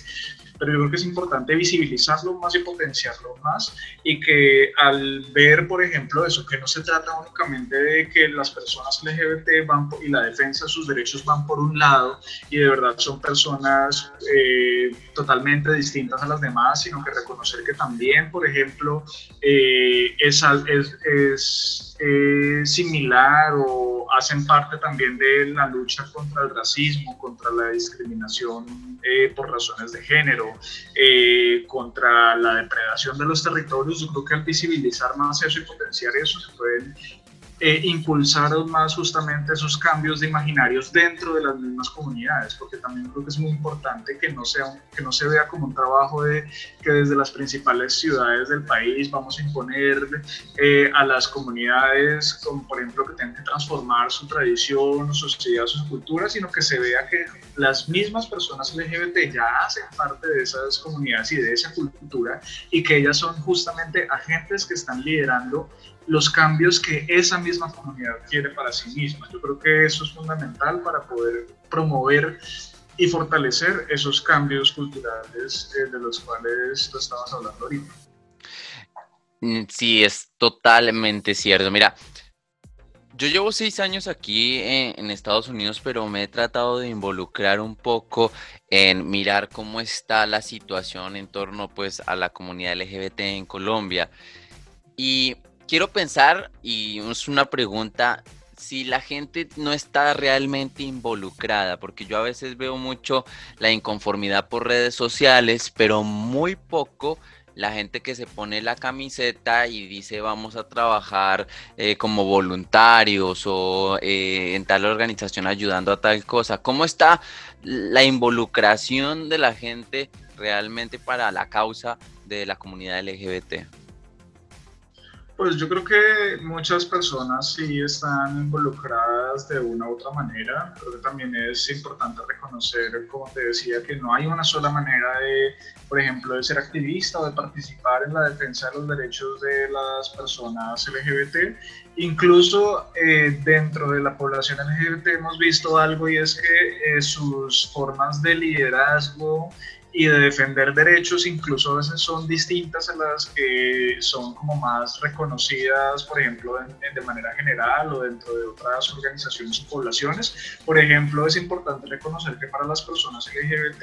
Pero 0.58 0.72
yo 0.72 0.78
creo 0.78 0.90
que 0.90 0.96
es 0.96 1.04
importante 1.04 1.54
visibilizarlo 1.54 2.34
más 2.34 2.54
y 2.54 2.60
potenciarlo 2.60 3.36
más 3.42 3.74
y 4.02 4.20
que 4.20 4.72
al 4.78 5.24
ver, 5.32 5.68
por 5.68 5.82
ejemplo, 5.82 6.26
eso, 6.26 6.44
que 6.46 6.58
no 6.58 6.66
se 6.66 6.82
trata 6.82 7.18
únicamente 7.20 7.76
de 7.76 8.08
que 8.08 8.28
las 8.28 8.50
personas 8.50 9.00
LGBT 9.02 9.66
van 9.66 9.88
y 10.04 10.08
la 10.08 10.22
defensa 10.22 10.64
de 10.64 10.70
sus 10.70 10.86
derechos 10.86 11.24
van 11.24 11.46
por 11.46 11.58
un 11.58 11.78
lado 11.78 12.20
y 12.50 12.58
de 12.58 12.68
verdad 12.68 12.94
son 12.96 13.20
personas 13.20 14.12
eh, 14.34 14.90
totalmente 15.14 15.72
distintas 15.72 16.22
a 16.22 16.26
las 16.26 16.40
demás, 16.40 16.82
sino 16.82 17.04
que 17.04 17.12
reconocer 17.12 17.60
que 17.64 17.74
también, 17.74 18.30
por 18.30 18.46
ejemplo, 18.46 19.04
eh, 19.40 20.14
es, 20.18 20.42
es 20.42 21.87
eh, 21.98 22.62
similar 22.64 23.54
o 23.56 24.06
hacen 24.16 24.46
parte 24.46 24.78
también 24.78 25.18
de 25.18 25.46
la 25.46 25.66
lucha 25.66 26.04
contra 26.12 26.44
el 26.44 26.54
racismo, 26.54 27.18
contra 27.18 27.50
la 27.50 27.70
discriminación 27.70 28.98
eh, 29.02 29.32
por 29.34 29.50
razones 29.50 29.92
de 29.92 30.02
género, 30.02 30.54
eh, 30.94 31.64
contra 31.66 32.36
la 32.36 32.54
depredación 32.56 33.18
de 33.18 33.24
los 33.24 33.42
territorios. 33.42 34.00
Yo 34.00 34.06
creo 34.08 34.24
que 34.24 34.34
al 34.34 34.42
visibilizar 34.44 35.16
más 35.16 35.42
eso 35.42 35.58
y 35.60 35.64
potenciar 35.64 36.14
eso 36.16 36.40
se 36.40 36.52
pueden 36.56 36.94
eh, 37.60 37.80
impulsar 37.82 38.56
más 38.66 38.94
justamente 38.94 39.52
esos 39.52 39.76
cambios 39.76 40.20
de 40.20 40.28
imaginarios 40.28 40.92
dentro 40.92 41.34
de 41.34 41.42
las 41.42 41.56
mismas 41.56 41.90
comunidades, 41.90 42.54
porque 42.54 42.76
también 42.76 43.08
creo 43.08 43.24
que 43.24 43.30
es 43.30 43.38
muy 43.38 43.50
importante 43.50 44.16
que 44.16 44.32
no, 44.32 44.44
sea, 44.44 44.80
que 44.94 45.02
no 45.02 45.10
se 45.10 45.26
vea 45.26 45.48
como 45.48 45.66
un 45.66 45.74
trabajo 45.74 46.22
de 46.22 46.48
que 46.82 46.92
desde 46.92 47.16
las 47.16 47.32
principales 47.32 47.94
ciudades 47.98 48.48
del 48.48 48.62
país 48.64 49.10
vamos 49.10 49.38
a 49.38 49.42
imponer 49.42 50.22
eh, 50.56 50.90
a 50.94 51.04
las 51.04 51.26
comunidades, 51.26 52.40
como 52.44 52.66
por 52.66 52.78
ejemplo 52.80 53.04
que 53.06 53.14
tengan 53.14 53.34
que 53.34 53.42
transformar 53.42 54.10
su 54.12 54.28
tradición, 54.28 55.12
su 55.12 55.28
sociedad, 55.28 55.66
su 55.66 55.88
cultura, 55.88 56.28
sino 56.28 56.50
que 56.52 56.62
se 56.62 56.78
vea 56.78 57.08
que 57.08 57.24
las 57.56 57.88
mismas 57.88 58.26
personas 58.26 58.74
LGBT 58.74 59.32
ya 59.32 59.46
hacen 59.66 59.84
parte 59.96 60.28
de 60.28 60.42
esas 60.44 60.78
comunidades 60.78 61.32
y 61.32 61.36
de 61.36 61.52
esa 61.52 61.74
cultura 61.74 62.40
y 62.70 62.82
que 62.82 62.98
ellas 62.98 63.16
son 63.16 63.34
justamente 63.42 64.06
agentes 64.10 64.64
que 64.64 64.74
están 64.74 65.02
liderando 65.02 65.68
los 66.08 66.30
cambios 66.30 66.80
que 66.80 67.06
esa 67.08 67.38
misma 67.38 67.70
comunidad 67.70 68.16
quiere 68.28 68.50
para 68.50 68.72
sí 68.72 68.90
misma. 68.90 69.28
Yo 69.30 69.40
creo 69.40 69.58
que 69.58 69.84
eso 69.84 70.04
es 70.04 70.12
fundamental 70.12 70.80
para 70.80 71.02
poder 71.02 71.46
promover 71.70 72.40
y 72.96 73.06
fortalecer 73.06 73.86
esos 73.90 74.20
cambios 74.20 74.72
culturales 74.72 75.72
eh, 75.78 75.90
de 75.90 75.98
los 75.98 76.18
cuales 76.20 76.90
tú 76.90 76.98
estabas 76.98 77.32
hablando 77.32 77.64
ahorita. 77.64 77.94
Mm, 79.40 79.62
sí, 79.68 80.02
es 80.02 80.30
totalmente 80.36 81.34
cierto. 81.34 81.70
Mira, 81.70 81.94
yo 83.14 83.28
llevo 83.28 83.52
seis 83.52 83.78
años 83.78 84.08
aquí 84.08 84.60
en, 84.60 84.94
en, 84.98 85.10
Estados 85.10 85.48
Unidos, 85.48 85.80
pero 85.82 86.06
me 86.08 86.24
he 86.24 86.28
tratado 86.28 86.78
de 86.78 86.88
involucrar 86.88 87.60
un 87.60 87.76
poco 87.76 88.32
en 88.70 89.08
mirar 89.08 89.48
cómo 89.48 89.80
está 89.80 90.26
la 90.26 90.42
situación 90.42 91.16
en 91.16 91.28
torno 91.28 91.68
pues 91.68 92.02
a 92.06 92.16
la 92.16 92.30
comunidad 92.30 92.76
LGBT 92.76 93.20
en 93.20 93.46
Colombia. 93.46 94.10
Y 94.96 95.36
quiero 95.68 95.88
pensar, 95.88 96.50
y 96.62 96.98
es 96.98 97.28
una 97.28 97.44
pregunta, 97.44 98.24
si 98.56 98.84
la 98.84 99.00
gente 99.00 99.48
no 99.56 99.72
está 99.72 100.14
realmente 100.14 100.82
involucrada, 100.82 101.78
porque 101.78 102.06
yo 102.06 102.18
a 102.18 102.22
veces 102.22 102.56
veo 102.56 102.76
mucho 102.76 103.24
la 103.58 103.70
inconformidad 103.70 104.48
por 104.48 104.66
redes 104.66 104.94
sociales, 104.96 105.72
pero 105.76 106.02
muy 106.02 106.56
poco 106.56 107.18
la 107.54 107.72
gente 107.72 108.00
que 108.00 108.14
se 108.14 108.26
pone 108.26 108.62
la 108.62 108.76
camiseta 108.76 109.66
y 109.66 109.88
dice 109.88 110.20
vamos 110.20 110.54
a 110.54 110.68
trabajar 110.68 111.48
eh, 111.76 111.96
como 111.96 112.24
voluntarios 112.24 113.42
o 113.46 113.98
eh, 114.00 114.54
en 114.54 114.64
tal 114.64 114.84
organización 114.84 115.46
ayudando 115.48 115.92
a 115.92 116.00
tal 116.00 116.24
cosa. 116.24 116.58
¿Cómo 116.58 116.84
está 116.84 117.20
la 117.64 118.04
involucración 118.04 119.28
de 119.28 119.38
la 119.38 119.54
gente 119.54 120.08
realmente 120.36 121.00
para 121.00 121.32
la 121.32 121.48
causa 121.48 121.98
de 122.26 122.46
la 122.46 122.54
comunidad 122.54 123.02
LGBT? 123.02 123.66
Pues 125.38 125.54
yo 125.54 125.68
creo 125.68 125.84
que 125.84 126.42
muchas 126.42 126.84
personas 126.84 127.54
sí 127.54 127.80
están 127.80 128.36
involucradas 128.38 129.48
de 129.48 129.60
una 129.60 129.88
u 129.88 129.92
otra 129.92 130.10
manera. 130.10 130.74
Creo 130.80 130.94
que 130.94 130.98
también 130.98 131.32
es 131.32 131.70
importante 131.70 132.22
reconocer, 132.28 133.06
como 133.06 133.30
te 133.32 133.46
decía, 133.46 133.80
que 133.84 133.94
no 133.94 134.12
hay 134.12 134.26
una 134.26 134.42
sola 134.42 134.68
manera 134.68 135.20
de, 135.20 135.54
por 135.88 136.00
ejemplo, 136.00 136.34
de 136.34 136.42
ser 136.42 136.58
activista 136.58 137.20
o 137.20 137.26
de 137.26 137.36
participar 137.36 138.02
en 138.08 138.14
la 138.14 138.30
defensa 138.30 138.68
de 138.70 138.78
los 138.78 138.88
derechos 138.88 139.40
de 139.40 139.70
las 139.70 140.08
personas 140.08 140.88
LGBT. 140.88 141.56
Incluso 141.94 142.90
eh, 142.96 143.40
dentro 143.44 143.92
de 143.92 144.00
la 144.00 144.18
población 144.18 144.58
LGBT 144.58 145.06
hemos 145.18 145.38
visto 145.38 145.78
algo 145.78 146.08
y 146.08 146.16
es 146.16 146.34
que 146.34 146.96
eh, 146.96 147.00
sus 147.00 147.70
formas 147.72 148.20
de 148.22 148.34
liderazgo 148.34 149.50
y 149.98 150.06
de 150.06 150.16
defender 150.20 150.72
derechos 150.74 151.26
incluso 151.26 151.72
a 151.72 151.78
veces 151.78 152.00
son 152.00 152.28
distintas 152.28 152.88
a 152.88 152.94
las 152.94 153.26
que 153.26 153.96
son 153.98 154.32
como 154.36 154.54
más 154.54 155.00
reconocidas, 155.00 156.04
por 156.04 156.20
ejemplo, 156.20 156.56
de 156.94 157.00
manera 157.00 157.34
general 157.34 157.92
o 157.92 158.02
dentro 158.02 158.32
de 158.32 158.46
otras 158.46 158.94
organizaciones 158.94 159.58
o 159.58 159.68
poblaciones. 159.68 160.56
Por 160.64 160.78
ejemplo, 160.78 161.26
es 161.26 161.34
importante 161.34 161.88
reconocer 161.88 162.38
que 162.38 162.46
para 162.46 162.64
las 162.64 162.80
personas 162.82 163.28
LGBT 163.34 163.82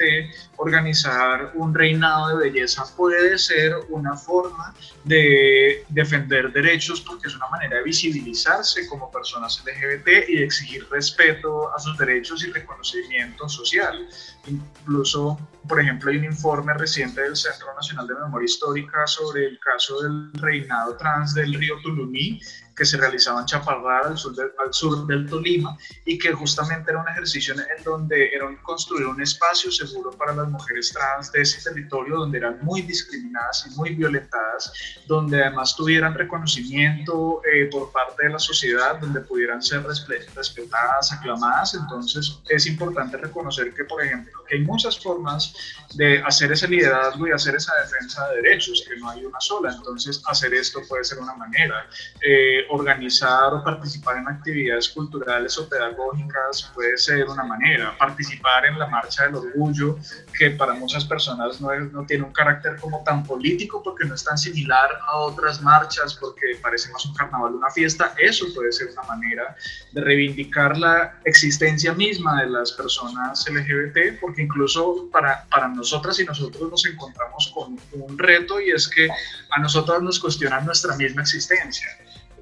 organizar 0.56 1.52
un 1.54 1.74
reinado 1.74 2.28
de 2.28 2.48
belleza 2.48 2.86
puede 2.96 3.36
ser 3.36 3.74
una 3.90 4.16
forma 4.16 4.74
de 5.04 5.84
defender 5.90 6.50
derechos 6.50 7.02
porque 7.02 7.28
es 7.28 7.36
una 7.36 7.48
manera 7.48 7.76
de 7.76 7.82
visibilizarse 7.82 8.88
como 8.88 9.10
personas 9.10 9.62
LGBT 9.66 10.30
y 10.30 10.36
de 10.36 10.44
exigir 10.44 10.88
respeto 10.90 11.70
a 11.74 11.78
sus 11.78 11.98
derechos 11.98 12.42
y 12.42 12.50
reconocimiento 12.52 13.50
social. 13.50 14.08
Incluso, 14.46 15.38
por 15.68 15.80
ejemplo, 15.80 16.10
hay 16.10 16.18
un 16.18 16.24
informe 16.24 16.72
reciente 16.74 17.22
del 17.22 17.36
Centro 17.36 17.74
Nacional 17.74 18.06
de 18.06 18.14
Memoria 18.14 18.44
Histórica 18.44 19.06
sobre 19.06 19.46
el 19.46 19.58
caso 19.58 20.00
del 20.02 20.32
reinado 20.34 20.96
trans 20.96 21.34
del 21.34 21.54
río 21.54 21.74
Tulumí, 21.82 22.40
que 22.76 22.84
se 22.84 22.96
realizaba 22.96 23.40
en 23.40 23.46
Chaparral, 23.46 24.06
al 24.06 24.18
sur, 24.18 24.34
al 24.64 24.72
sur 24.72 25.06
del 25.06 25.26
Tolima, 25.28 25.76
y 26.04 26.18
que 26.18 26.32
justamente 26.32 26.90
era 26.90 27.00
un 27.00 27.08
ejercicio 27.08 27.54
en 27.54 27.84
donde 27.84 28.34
era 28.34 28.46
construir 28.62 29.06
un 29.06 29.20
espacio 29.20 29.70
seguro 29.70 30.10
para 30.10 30.34
las 30.34 30.48
mujeres 30.48 30.92
trans 30.92 31.32
de 31.32 31.42
ese 31.42 31.62
territorio, 31.62 32.16
donde 32.16 32.38
eran 32.38 32.58
muy 32.62 32.82
discriminadas 32.82 33.66
y 33.66 33.70
muy 33.76 33.94
violentadas, 33.94 34.72
donde 35.06 35.42
además 35.42 35.74
tuvieran 35.74 36.14
reconocimiento 36.14 37.40
eh, 37.50 37.66
por 37.70 37.90
parte 37.92 38.26
de 38.26 38.32
la 38.32 38.38
sociedad, 38.38 38.98
donde 39.00 39.20
pudieran 39.20 39.62
ser 39.62 39.82
respetadas, 39.82 41.12
aclamadas. 41.12 41.74
Entonces 41.74 42.38
es 42.48 42.66
importante 42.66 43.16
reconocer 43.16 43.72
que, 43.72 43.84
por 43.84 44.02
ejemplo, 44.02 44.44
que 44.46 44.56
hay 44.56 44.62
muchas 44.62 44.98
formas 44.98 45.54
de 45.94 46.20
hacer 46.22 46.52
ese 46.52 46.68
liderazgo 46.68 47.26
y 47.26 47.32
hacer 47.32 47.54
esa 47.54 47.72
defensa 47.82 48.28
de 48.28 48.42
derechos, 48.42 48.84
que 48.88 48.96
no 48.96 49.10
hay 49.10 49.24
una 49.24 49.40
sola. 49.40 49.72
Entonces 49.72 50.22
hacer 50.26 50.52
esto 50.54 50.80
puede 50.88 51.04
ser 51.04 51.18
una 51.18 51.34
manera. 51.34 51.88
Eh, 52.20 52.65
organizar 52.70 53.52
o 53.54 53.62
participar 53.62 54.18
en 54.18 54.28
actividades 54.28 54.88
culturales 54.88 55.56
o 55.58 55.68
pedagógicas 55.68 56.70
puede 56.74 56.96
ser 56.96 57.24
una 57.28 57.44
manera. 57.44 57.96
Participar 57.98 58.66
en 58.66 58.78
la 58.78 58.86
Marcha 58.86 59.24
del 59.24 59.36
Orgullo, 59.36 59.98
que 60.38 60.50
para 60.50 60.74
muchas 60.74 61.04
personas 61.04 61.60
no, 61.60 61.70
tiene 62.06 62.24
un 62.24 62.32
carácter 62.32 62.76
como 62.76 63.02
tan 63.04 63.24
político 63.24 63.82
porque 63.82 64.04
no 64.04 64.14
es 64.14 64.24
tan 64.24 64.38
similar 64.38 64.88
a 65.06 65.16
otras 65.16 65.60
marchas, 65.62 66.14
porque 66.14 66.58
parece 66.62 66.90
más 66.92 67.04
un 67.06 67.14
carnaval, 67.14 67.54
una 67.54 67.70
fiesta, 67.70 68.14
eso 68.18 68.46
puede 68.54 68.72
ser 68.72 68.88
una 68.92 69.02
manera 69.02 69.56
de 69.92 70.00
reivindicar 70.00 70.76
la 70.76 71.18
existencia 71.24 71.92
misma 71.92 72.42
de 72.42 72.50
las 72.50 72.72
personas 72.72 73.46
LGBT, 73.48 74.20
porque 74.20 74.42
incluso 74.42 75.08
para, 75.12 75.44
para 75.50 75.68
nosotras 75.68 76.18
y 76.20 76.24
nosotros 76.24 76.70
nos 76.70 76.86
encontramos 76.86 77.52
con 77.54 77.78
un 77.92 78.18
reto 78.18 78.60
y 78.60 78.70
es 78.70 78.88
que 78.88 79.08
a 79.50 79.60
nosotras 79.60 80.02
nos 80.02 80.18
cuestionan 80.18 80.64
nuestra 80.64 80.96
misma 80.96 81.22
existencia 81.22 81.88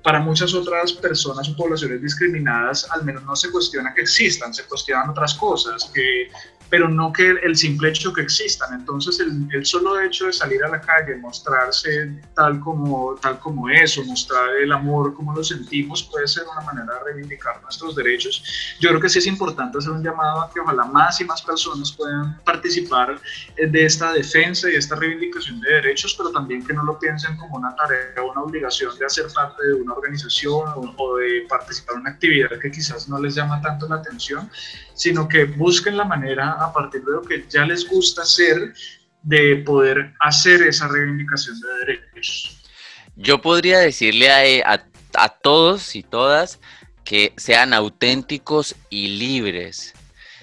para 0.05 0.21
muchas 0.21 0.53
otras 0.53 0.93
personas 0.93 1.49
o 1.49 1.57
poblaciones 1.57 2.03
discriminadas, 2.03 2.87
al 2.91 3.07
menos 3.07 3.25
no 3.25 3.35
se 3.35 3.51
cuestiona 3.51 3.95
que 3.95 4.03
existan, 4.03 4.53
se 4.53 4.65
cuestionan 4.65 5.09
otras 5.09 5.33
cosas, 5.33 5.91
que 5.95 6.29
pero 6.71 6.89
no 6.89 7.13
que 7.13 7.31
el 7.31 7.57
simple 7.57 7.91
hecho 7.91 8.13
que 8.13 8.23
existan. 8.23 8.75
Entonces, 8.75 9.21
el, 9.21 9.49
el, 9.53 9.65
solo 9.65 10.01
hecho 10.01 10.27
de 10.27 10.33
salir 10.33 10.63
a 10.65 10.69
la 10.69 10.81
calle, 10.81 11.17
mostrarse 11.17 12.13
tal 12.35 12.61
como, 12.61 13.15
tal 13.21 13.39
como 13.39 13.69
es, 13.69 13.97
o 13.99 14.05
mostrar 14.05 14.57
el 14.57 14.73
amor 14.73 15.15
como 15.15 15.35
lo 15.35 15.45
sentimos, 15.45 16.03
puede 16.03 16.27
ser 16.27 16.45
una 16.51 16.63
manera 16.63 16.95
de 16.95 17.05
reivindicar 17.13 17.63
nuestros 17.63 17.95
derechos. 17.95 18.43
Yo 18.81 18.91
creo 18.91 19.01
que 19.01 19.09
sí 19.09 19.19
es 19.19 19.27
importante 19.27 19.79
hacer 19.79 19.91
un 19.91 20.03
llamado 20.03 20.43
a 20.43 20.51
que 20.51 20.61
ojalá 20.61 20.85
más 20.85 21.21
y 21.21 21.25
más 21.25 21.43
personas 21.43 21.93
puedan 21.93 22.39
participar 22.41 23.21
de 23.57 23.85
esta 23.85 24.13
defensa 24.13 24.71
y 24.71 24.75
esta 24.75 24.97
reivindicación 24.97 25.61
de 25.61 25.71
derechos, 25.75 26.15
pero 26.17 26.31
también 26.31 26.65
que 26.67 26.73
no 26.73 26.83
lo 26.85 26.99
piensen 26.99 27.37
como 27.37 27.57
una 27.57 27.75
tarea 27.77 28.23
o 28.23 28.33
una 28.33 28.43
obligación 28.43 28.97
de 28.99 29.07
hacer 29.07 29.27
parte 29.35 29.67
de 29.67 29.75
una 29.75 29.95
organización 29.95 30.69
o, 30.77 30.95
o 30.97 31.17
de 31.17 31.47
participar 31.49 31.97
en 31.97 32.01
una 32.03 32.11
actividad 32.11 32.51
que 32.61 32.71
quizás 32.71 33.09
no 33.09 33.21
les 33.21 33.35
llama 33.35 33.61
tanto 33.61 33.89
la 33.89 33.97
atención, 33.97 34.51
sino 34.95 35.29
que 35.29 35.45
busquen 35.45 35.97
la 35.97 36.05
manera 36.05 36.53
a 36.53 36.73
partir 36.73 37.05
de 37.05 37.13
lo 37.13 37.23
que 37.23 37.45
ya 37.49 37.65
les 37.65 37.89
gusta 37.89 38.23
hacer 38.23 38.73
de 39.23 39.57
poder 39.57 40.15
hacer 40.21 40.63
esa 40.63 40.89
reivindicación 40.89 41.59
de 41.61 41.69
derechos. 41.87 42.63
Yo 43.17 43.41
podría 43.41 43.79
decirle 43.79 44.31
a, 44.63 44.85
a, 45.15 45.29
todos 45.29 45.97
y 45.97 46.03
todas 46.03 46.61
que 47.05 47.33
sean 47.37 47.75
auténticos 47.75 48.77
y 48.91 49.09
libres, 49.09 49.95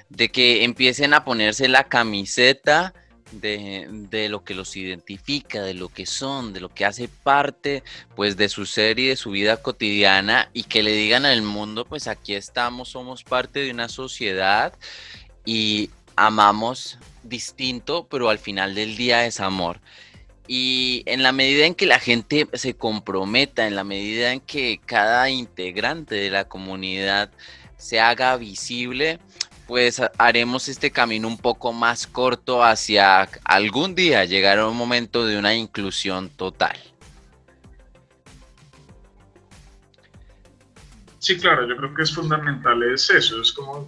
de 0.10 0.30
que 0.30 0.64
empiecen 0.64 1.14
a 1.14 1.24
ponerse 1.24 1.68
la 1.68 1.86
camiseta 1.86 2.94
de, 3.32 3.88
de, 3.90 4.30
lo 4.30 4.44
que 4.44 4.54
los 4.54 4.76
identifica, 4.76 5.62
de 5.62 5.74
lo 5.74 5.90
que 5.90 6.06
son, 6.06 6.54
de 6.54 6.60
lo 6.60 6.70
que 6.70 6.86
hace 6.86 7.08
parte 7.08 7.84
pues 8.16 8.38
de 8.38 8.50
su 8.50 8.66
ser 8.66 9.00
y 9.00 9.08
de 9.08 9.16
su 9.16 9.32
vida 9.32 9.58
cotidiana 9.58 10.50
y 10.54 10.64
que 10.64 10.84
le 10.84 10.92
digan 10.92 11.26
al 11.26 11.42
mundo 11.42 11.86
pues 11.86 12.08
aquí 12.08 12.36
estamos, 12.36 12.90
somos 12.90 13.24
parte 13.24 13.62
de 13.62 13.72
una 13.72 13.90
sociedad 13.90 14.74
y 15.46 15.90
amamos 16.16 16.98
distinto, 17.24 18.08
pero 18.10 18.30
al 18.30 18.40
final 18.40 18.76
del 18.76 18.96
día 18.96 19.26
es 19.26 19.40
amor. 19.40 19.80
Y 20.48 21.04
en 21.06 21.24
la 21.24 21.32
medida 21.32 21.66
en 21.66 21.76
que 21.76 21.86
la 21.86 22.00
gente 22.00 22.48
se 22.54 22.74
comprometa, 22.74 23.68
en 23.68 23.76
la 23.76 23.84
medida 23.84 24.34
en 24.34 24.42
que 24.42 24.82
cada 24.86 25.30
integrante 25.30 26.16
de 26.16 26.30
la 26.30 26.46
comunidad 26.46 27.32
se 27.78 28.00
haga 28.00 28.36
visible, 28.38 29.20
pues 29.72 30.02
haremos 30.18 30.68
este 30.68 30.92
camino 30.92 31.30
un 31.30 31.38
poco 31.38 31.72
más 31.72 32.06
corto 32.06 32.62
hacia 32.62 33.22
algún 33.46 33.96
día 33.96 34.26
llegar 34.26 34.60
a 34.60 34.68
un 34.68 34.76
momento 34.76 35.26
de 35.26 35.38
una 35.38 35.56
inclusión 35.56 36.28
total. 36.28 36.78
Sí, 41.20 41.38
claro, 41.38 41.70
yo 41.70 41.78
creo 41.78 41.94
que 41.94 42.02
es 42.02 42.14
fundamental 42.14 42.84
es 42.84 43.10
eso, 43.12 43.42
es 43.42 43.54
como 43.54 43.88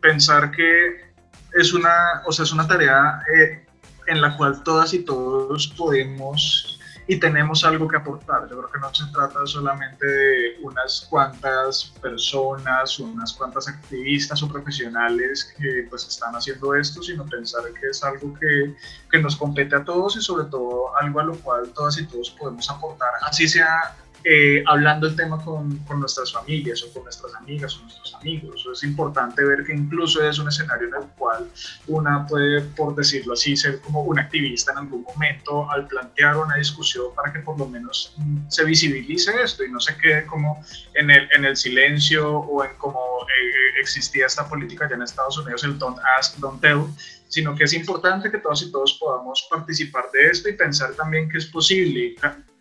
pensar 0.00 0.50
que 0.50 1.12
es 1.52 1.74
una, 1.74 2.22
o 2.24 2.32
sea, 2.32 2.46
es 2.46 2.52
una 2.52 2.66
tarea 2.66 3.20
eh, 3.36 3.66
en 4.06 4.22
la 4.22 4.34
cual 4.34 4.62
todas 4.62 4.94
y 4.94 5.00
todos 5.00 5.66
podemos 5.76 6.77
y 7.10 7.16
tenemos 7.16 7.64
algo 7.64 7.88
que 7.88 7.96
aportar. 7.96 8.42
Yo 8.50 8.58
creo 8.58 8.70
que 8.70 8.78
no 8.78 8.94
se 8.94 9.06
trata 9.12 9.46
solamente 9.46 10.06
de 10.06 10.58
unas 10.60 11.06
cuantas 11.08 11.94
personas, 12.02 12.98
unas 12.98 13.32
cuantas 13.32 13.66
activistas 13.66 14.42
o 14.42 14.48
profesionales 14.48 15.54
que 15.56 15.86
pues 15.88 16.06
están 16.06 16.36
haciendo 16.36 16.74
esto, 16.74 17.02
sino 17.02 17.24
pensar 17.24 17.62
que 17.80 17.88
es 17.88 18.04
algo 18.04 18.34
que, 18.38 18.76
que 19.10 19.18
nos 19.20 19.36
compete 19.36 19.74
a 19.74 19.84
todos 19.84 20.18
y 20.18 20.20
sobre 20.20 20.44
todo 20.50 20.94
algo 20.98 21.20
a 21.20 21.24
lo 21.24 21.34
cual 21.36 21.72
todas 21.74 21.98
y 21.98 22.06
todos 22.06 22.28
podemos 22.30 22.68
aportar, 22.70 23.08
así 23.22 23.48
sea 23.48 23.96
eh, 24.30 24.62
hablando 24.66 25.06
el 25.06 25.16
tema 25.16 25.42
con, 25.42 25.78
con, 25.86 26.00
nuestras 26.00 26.30
familias 26.30 26.82
o 26.82 26.92
con 26.92 27.04
nuestras 27.04 27.34
amigas 27.34 27.74
o 27.76 27.80
nuestros 27.80 28.14
amigos. 28.16 28.68
Es 28.70 28.82
importante 28.84 29.42
ver 29.42 29.64
que 29.64 29.72
incluso 29.72 30.22
es 30.22 30.38
un 30.38 30.48
escenario 30.48 30.88
en 30.88 31.02
el 31.02 31.08
cual 31.16 31.48
una 31.86 32.26
puede, 32.26 32.60
por 32.60 32.94
decirlo 32.94 33.32
así, 33.32 33.56
ser 33.56 33.80
como 33.80 34.02
un 34.02 34.18
activista 34.18 34.72
en 34.72 34.78
algún 34.78 35.02
momento 35.02 35.70
al 35.70 35.86
plantear 35.86 36.36
una 36.36 36.56
discusión 36.56 37.06
para 37.16 37.32
que 37.32 37.38
por 37.38 37.58
lo 37.58 37.66
menos 37.68 38.12
mm, 38.18 38.50
se 38.50 38.66
visibilice 38.66 39.32
esto 39.42 39.64
y 39.64 39.70
no 39.70 39.80
se 39.80 39.96
quede 39.96 40.26
como 40.26 40.62
en 40.92 41.10
el, 41.10 41.26
en 41.32 41.46
el 41.46 41.56
silencio 41.56 42.30
o 42.30 42.62
en 42.62 42.76
como 42.76 43.00
eh, 43.22 43.80
existía 43.80 44.26
esta 44.26 44.46
política 44.46 44.86
ya 44.90 44.96
en 44.96 45.02
Estados 45.04 45.38
Unidos, 45.38 45.64
el 45.64 45.78
don't 45.78 45.98
ask, 46.18 46.36
don't 46.36 46.60
tell, 46.60 46.82
sino 47.28 47.54
que 47.54 47.64
es 47.64 47.72
importante 47.72 48.30
que 48.30 48.36
todos 48.36 48.62
y 48.62 48.70
todos 48.70 48.92
podamos 49.00 49.46
participar 49.50 50.10
de 50.12 50.26
esto 50.26 50.50
y 50.50 50.52
pensar 50.52 50.92
también 50.92 51.30
que 51.30 51.38
es 51.38 51.46
posible 51.46 52.14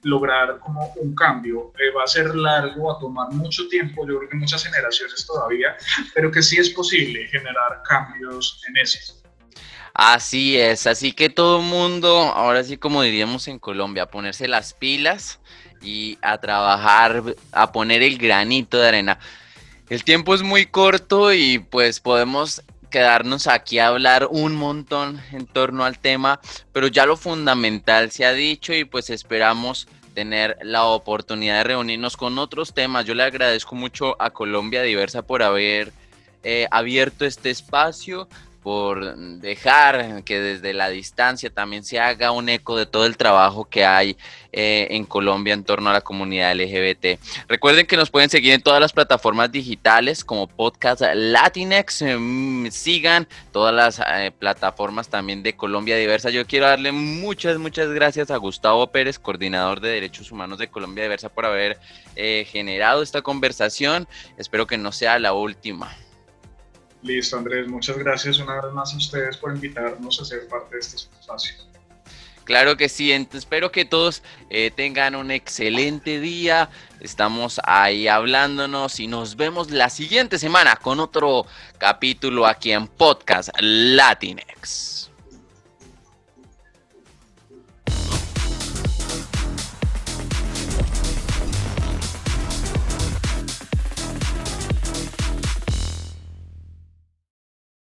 lograr 0.04 0.60
como 0.60 0.94
un 0.96 1.16
cambio. 1.16 1.74
Eh, 1.78 1.92
va 1.96 2.04
a 2.04 2.08
ser 2.08 2.36
largo, 2.36 2.88
va 2.88 2.94
a 2.94 3.00
tomar 3.00 3.32
mucho 3.32 3.68
tiempo, 3.68 4.08
yo 4.08 4.18
creo 4.18 4.30
que 4.30 4.38
muchas 4.38 4.64
generaciones 4.64 5.26
todavía, 5.26 5.76
pero 6.14 6.32
que 6.32 6.42
sí 6.42 6.58
es 6.58 6.70
posible 6.70 7.28
generar 7.28 7.82
cambios 7.88 8.62
en 8.68 8.78
eso. 8.78 9.14
Así 9.94 10.58
es, 10.58 10.86
así 10.86 11.12
que 11.12 11.30
todo 11.30 11.62
mundo, 11.62 12.10
ahora 12.20 12.64
sí 12.64 12.78
como 12.78 13.02
diríamos 13.02 13.48
en 13.48 13.58
Colombia, 13.58 14.04
a 14.04 14.12
ponerse 14.12 14.48
las 14.48 14.74
pilas 14.74 15.40
y 15.82 16.20
a 16.22 16.38
trabajar, 16.38 17.24
a 17.52 17.72
poner 17.72 18.04
el 18.04 18.18
granito 18.20 18.78
de 18.78 18.88
arena. 18.88 19.20
El 19.90 20.04
tiempo 20.04 20.36
es 20.36 20.44
muy 20.44 20.66
corto 20.66 21.34
y 21.34 21.60
pues 21.60 22.00
podemos 22.00 22.62
quedarnos 22.90 23.48
aquí 23.48 23.80
a 23.80 23.88
hablar 23.88 24.28
un 24.30 24.56
montón 24.56 25.22
en 25.32 25.46
torno 25.46 25.86
al 25.86 26.00
tema, 26.00 26.40
pero 26.72 26.88
ya 26.88 27.06
lo 27.06 27.18
fundamental 27.18 28.12
se 28.12 28.26
ha 28.26 28.34
dicho 28.34 28.74
y 28.74 28.86
pues 28.86 29.10
esperamos 29.10 29.88
tener 30.14 30.58
la 30.64 30.86
oportunidad 30.86 31.58
de 31.58 31.64
reunirnos 31.66 32.18
con 32.18 32.40
otros 32.40 32.74
temas. 32.74 33.06
Yo 33.06 33.14
le 33.14 33.24
agradezco 33.24 33.76
mucho 33.76 34.20
a 34.20 34.32
Colombia 34.32 34.82
Diversa 34.82 35.22
por 35.22 35.44
haber 35.44 35.94
eh, 36.44 36.68
abierto 36.72 37.26
este 37.26 37.50
espacio 37.50 38.28
por 38.68 39.16
dejar 39.16 40.26
que 40.26 40.42
desde 40.42 40.74
la 40.74 40.90
distancia 40.90 41.50
también 41.50 41.86
se 41.86 42.02
haga 42.02 42.32
un 42.32 42.50
eco 42.50 42.76
de 42.76 42.86
todo 42.86 43.06
el 43.06 43.16
trabajo 43.16 43.64
que 43.64 43.86
hay 43.86 44.18
eh, 44.52 44.88
en 44.90 45.06
Colombia 45.06 45.54
en 45.54 45.64
torno 45.64 45.90
a 45.90 45.94
la 45.94 46.02
comunidad 46.02 46.54
LGBT. 46.54 47.18
Recuerden 47.48 47.88
que 47.88 47.96
nos 47.96 48.10
pueden 48.10 48.30
seguir 48.30 48.52
en 48.52 48.62
todas 48.62 48.82
las 48.82 48.92
plataformas 48.92 49.54
digitales 49.54 50.26
como 50.26 50.48
Podcast 50.48 51.02
Latinex. 51.14 52.02
Em, 52.02 52.70
sigan 52.70 53.26
todas 53.54 53.74
las 53.74 54.02
eh, 54.06 54.34
plataformas 54.38 55.08
también 55.08 55.44
de 55.44 55.56
Colombia 55.56 55.96
Diversa. 55.96 56.30
Yo 56.30 56.46
quiero 56.46 56.66
darle 56.66 56.92
muchas, 56.92 57.58
muchas 57.60 57.88
gracias 57.92 58.32
a 58.32 58.36
Gustavo 58.36 58.88
Pérez, 58.88 59.18
coordinador 59.18 59.80
de 59.80 59.92
Derechos 59.92 60.30
Humanos 60.30 60.60
de 60.60 60.68
Colombia 60.68 61.06
Diversa, 61.06 61.30
por 61.30 61.46
haber 61.46 61.80
eh, 62.18 62.46
generado 62.52 63.02
esta 63.02 63.22
conversación. 63.22 64.10
Espero 64.38 64.68
que 64.68 64.78
no 64.78 64.92
sea 64.92 65.20
la 65.20 65.32
última. 65.32 65.96
Listo, 67.04 67.38
Andrés, 67.38 67.68
muchas 67.68 67.98
gracias 67.98 68.40
una 68.40 68.62
vez 68.62 68.74
más 68.74 68.94
a 68.94 68.98
ustedes 68.98 69.38
por 69.38 69.54
invitarnos 69.54 70.20
a 70.20 70.26
ser 70.26 70.48
parte 70.48 70.76
de 70.76 70.80
este 70.80 70.96
espacio. 70.96 71.56
Claro 72.44 72.78
que 72.78 72.88
sí, 72.88 73.12
espero 73.12 73.74
que 73.74 73.84
todos 73.84 74.24
eh, 74.50 74.72
tengan 74.74 75.16
un 75.16 75.32
excelente 75.32 76.22
día. 76.22 76.70
Estamos 77.02 77.60
ahí 77.66 78.08
hablándonos 78.08 79.02
y 79.02 79.08
nos 79.08 79.36
vemos 79.36 79.70
la 79.70 79.90
siguiente 79.90 80.40
semana 80.40 80.78
con 80.78 81.02
otro 81.02 81.46
capítulo 81.78 82.48
aquí 82.48 82.72
en 82.72 82.88
Podcast 82.88 83.50
Latinex. 83.60 84.97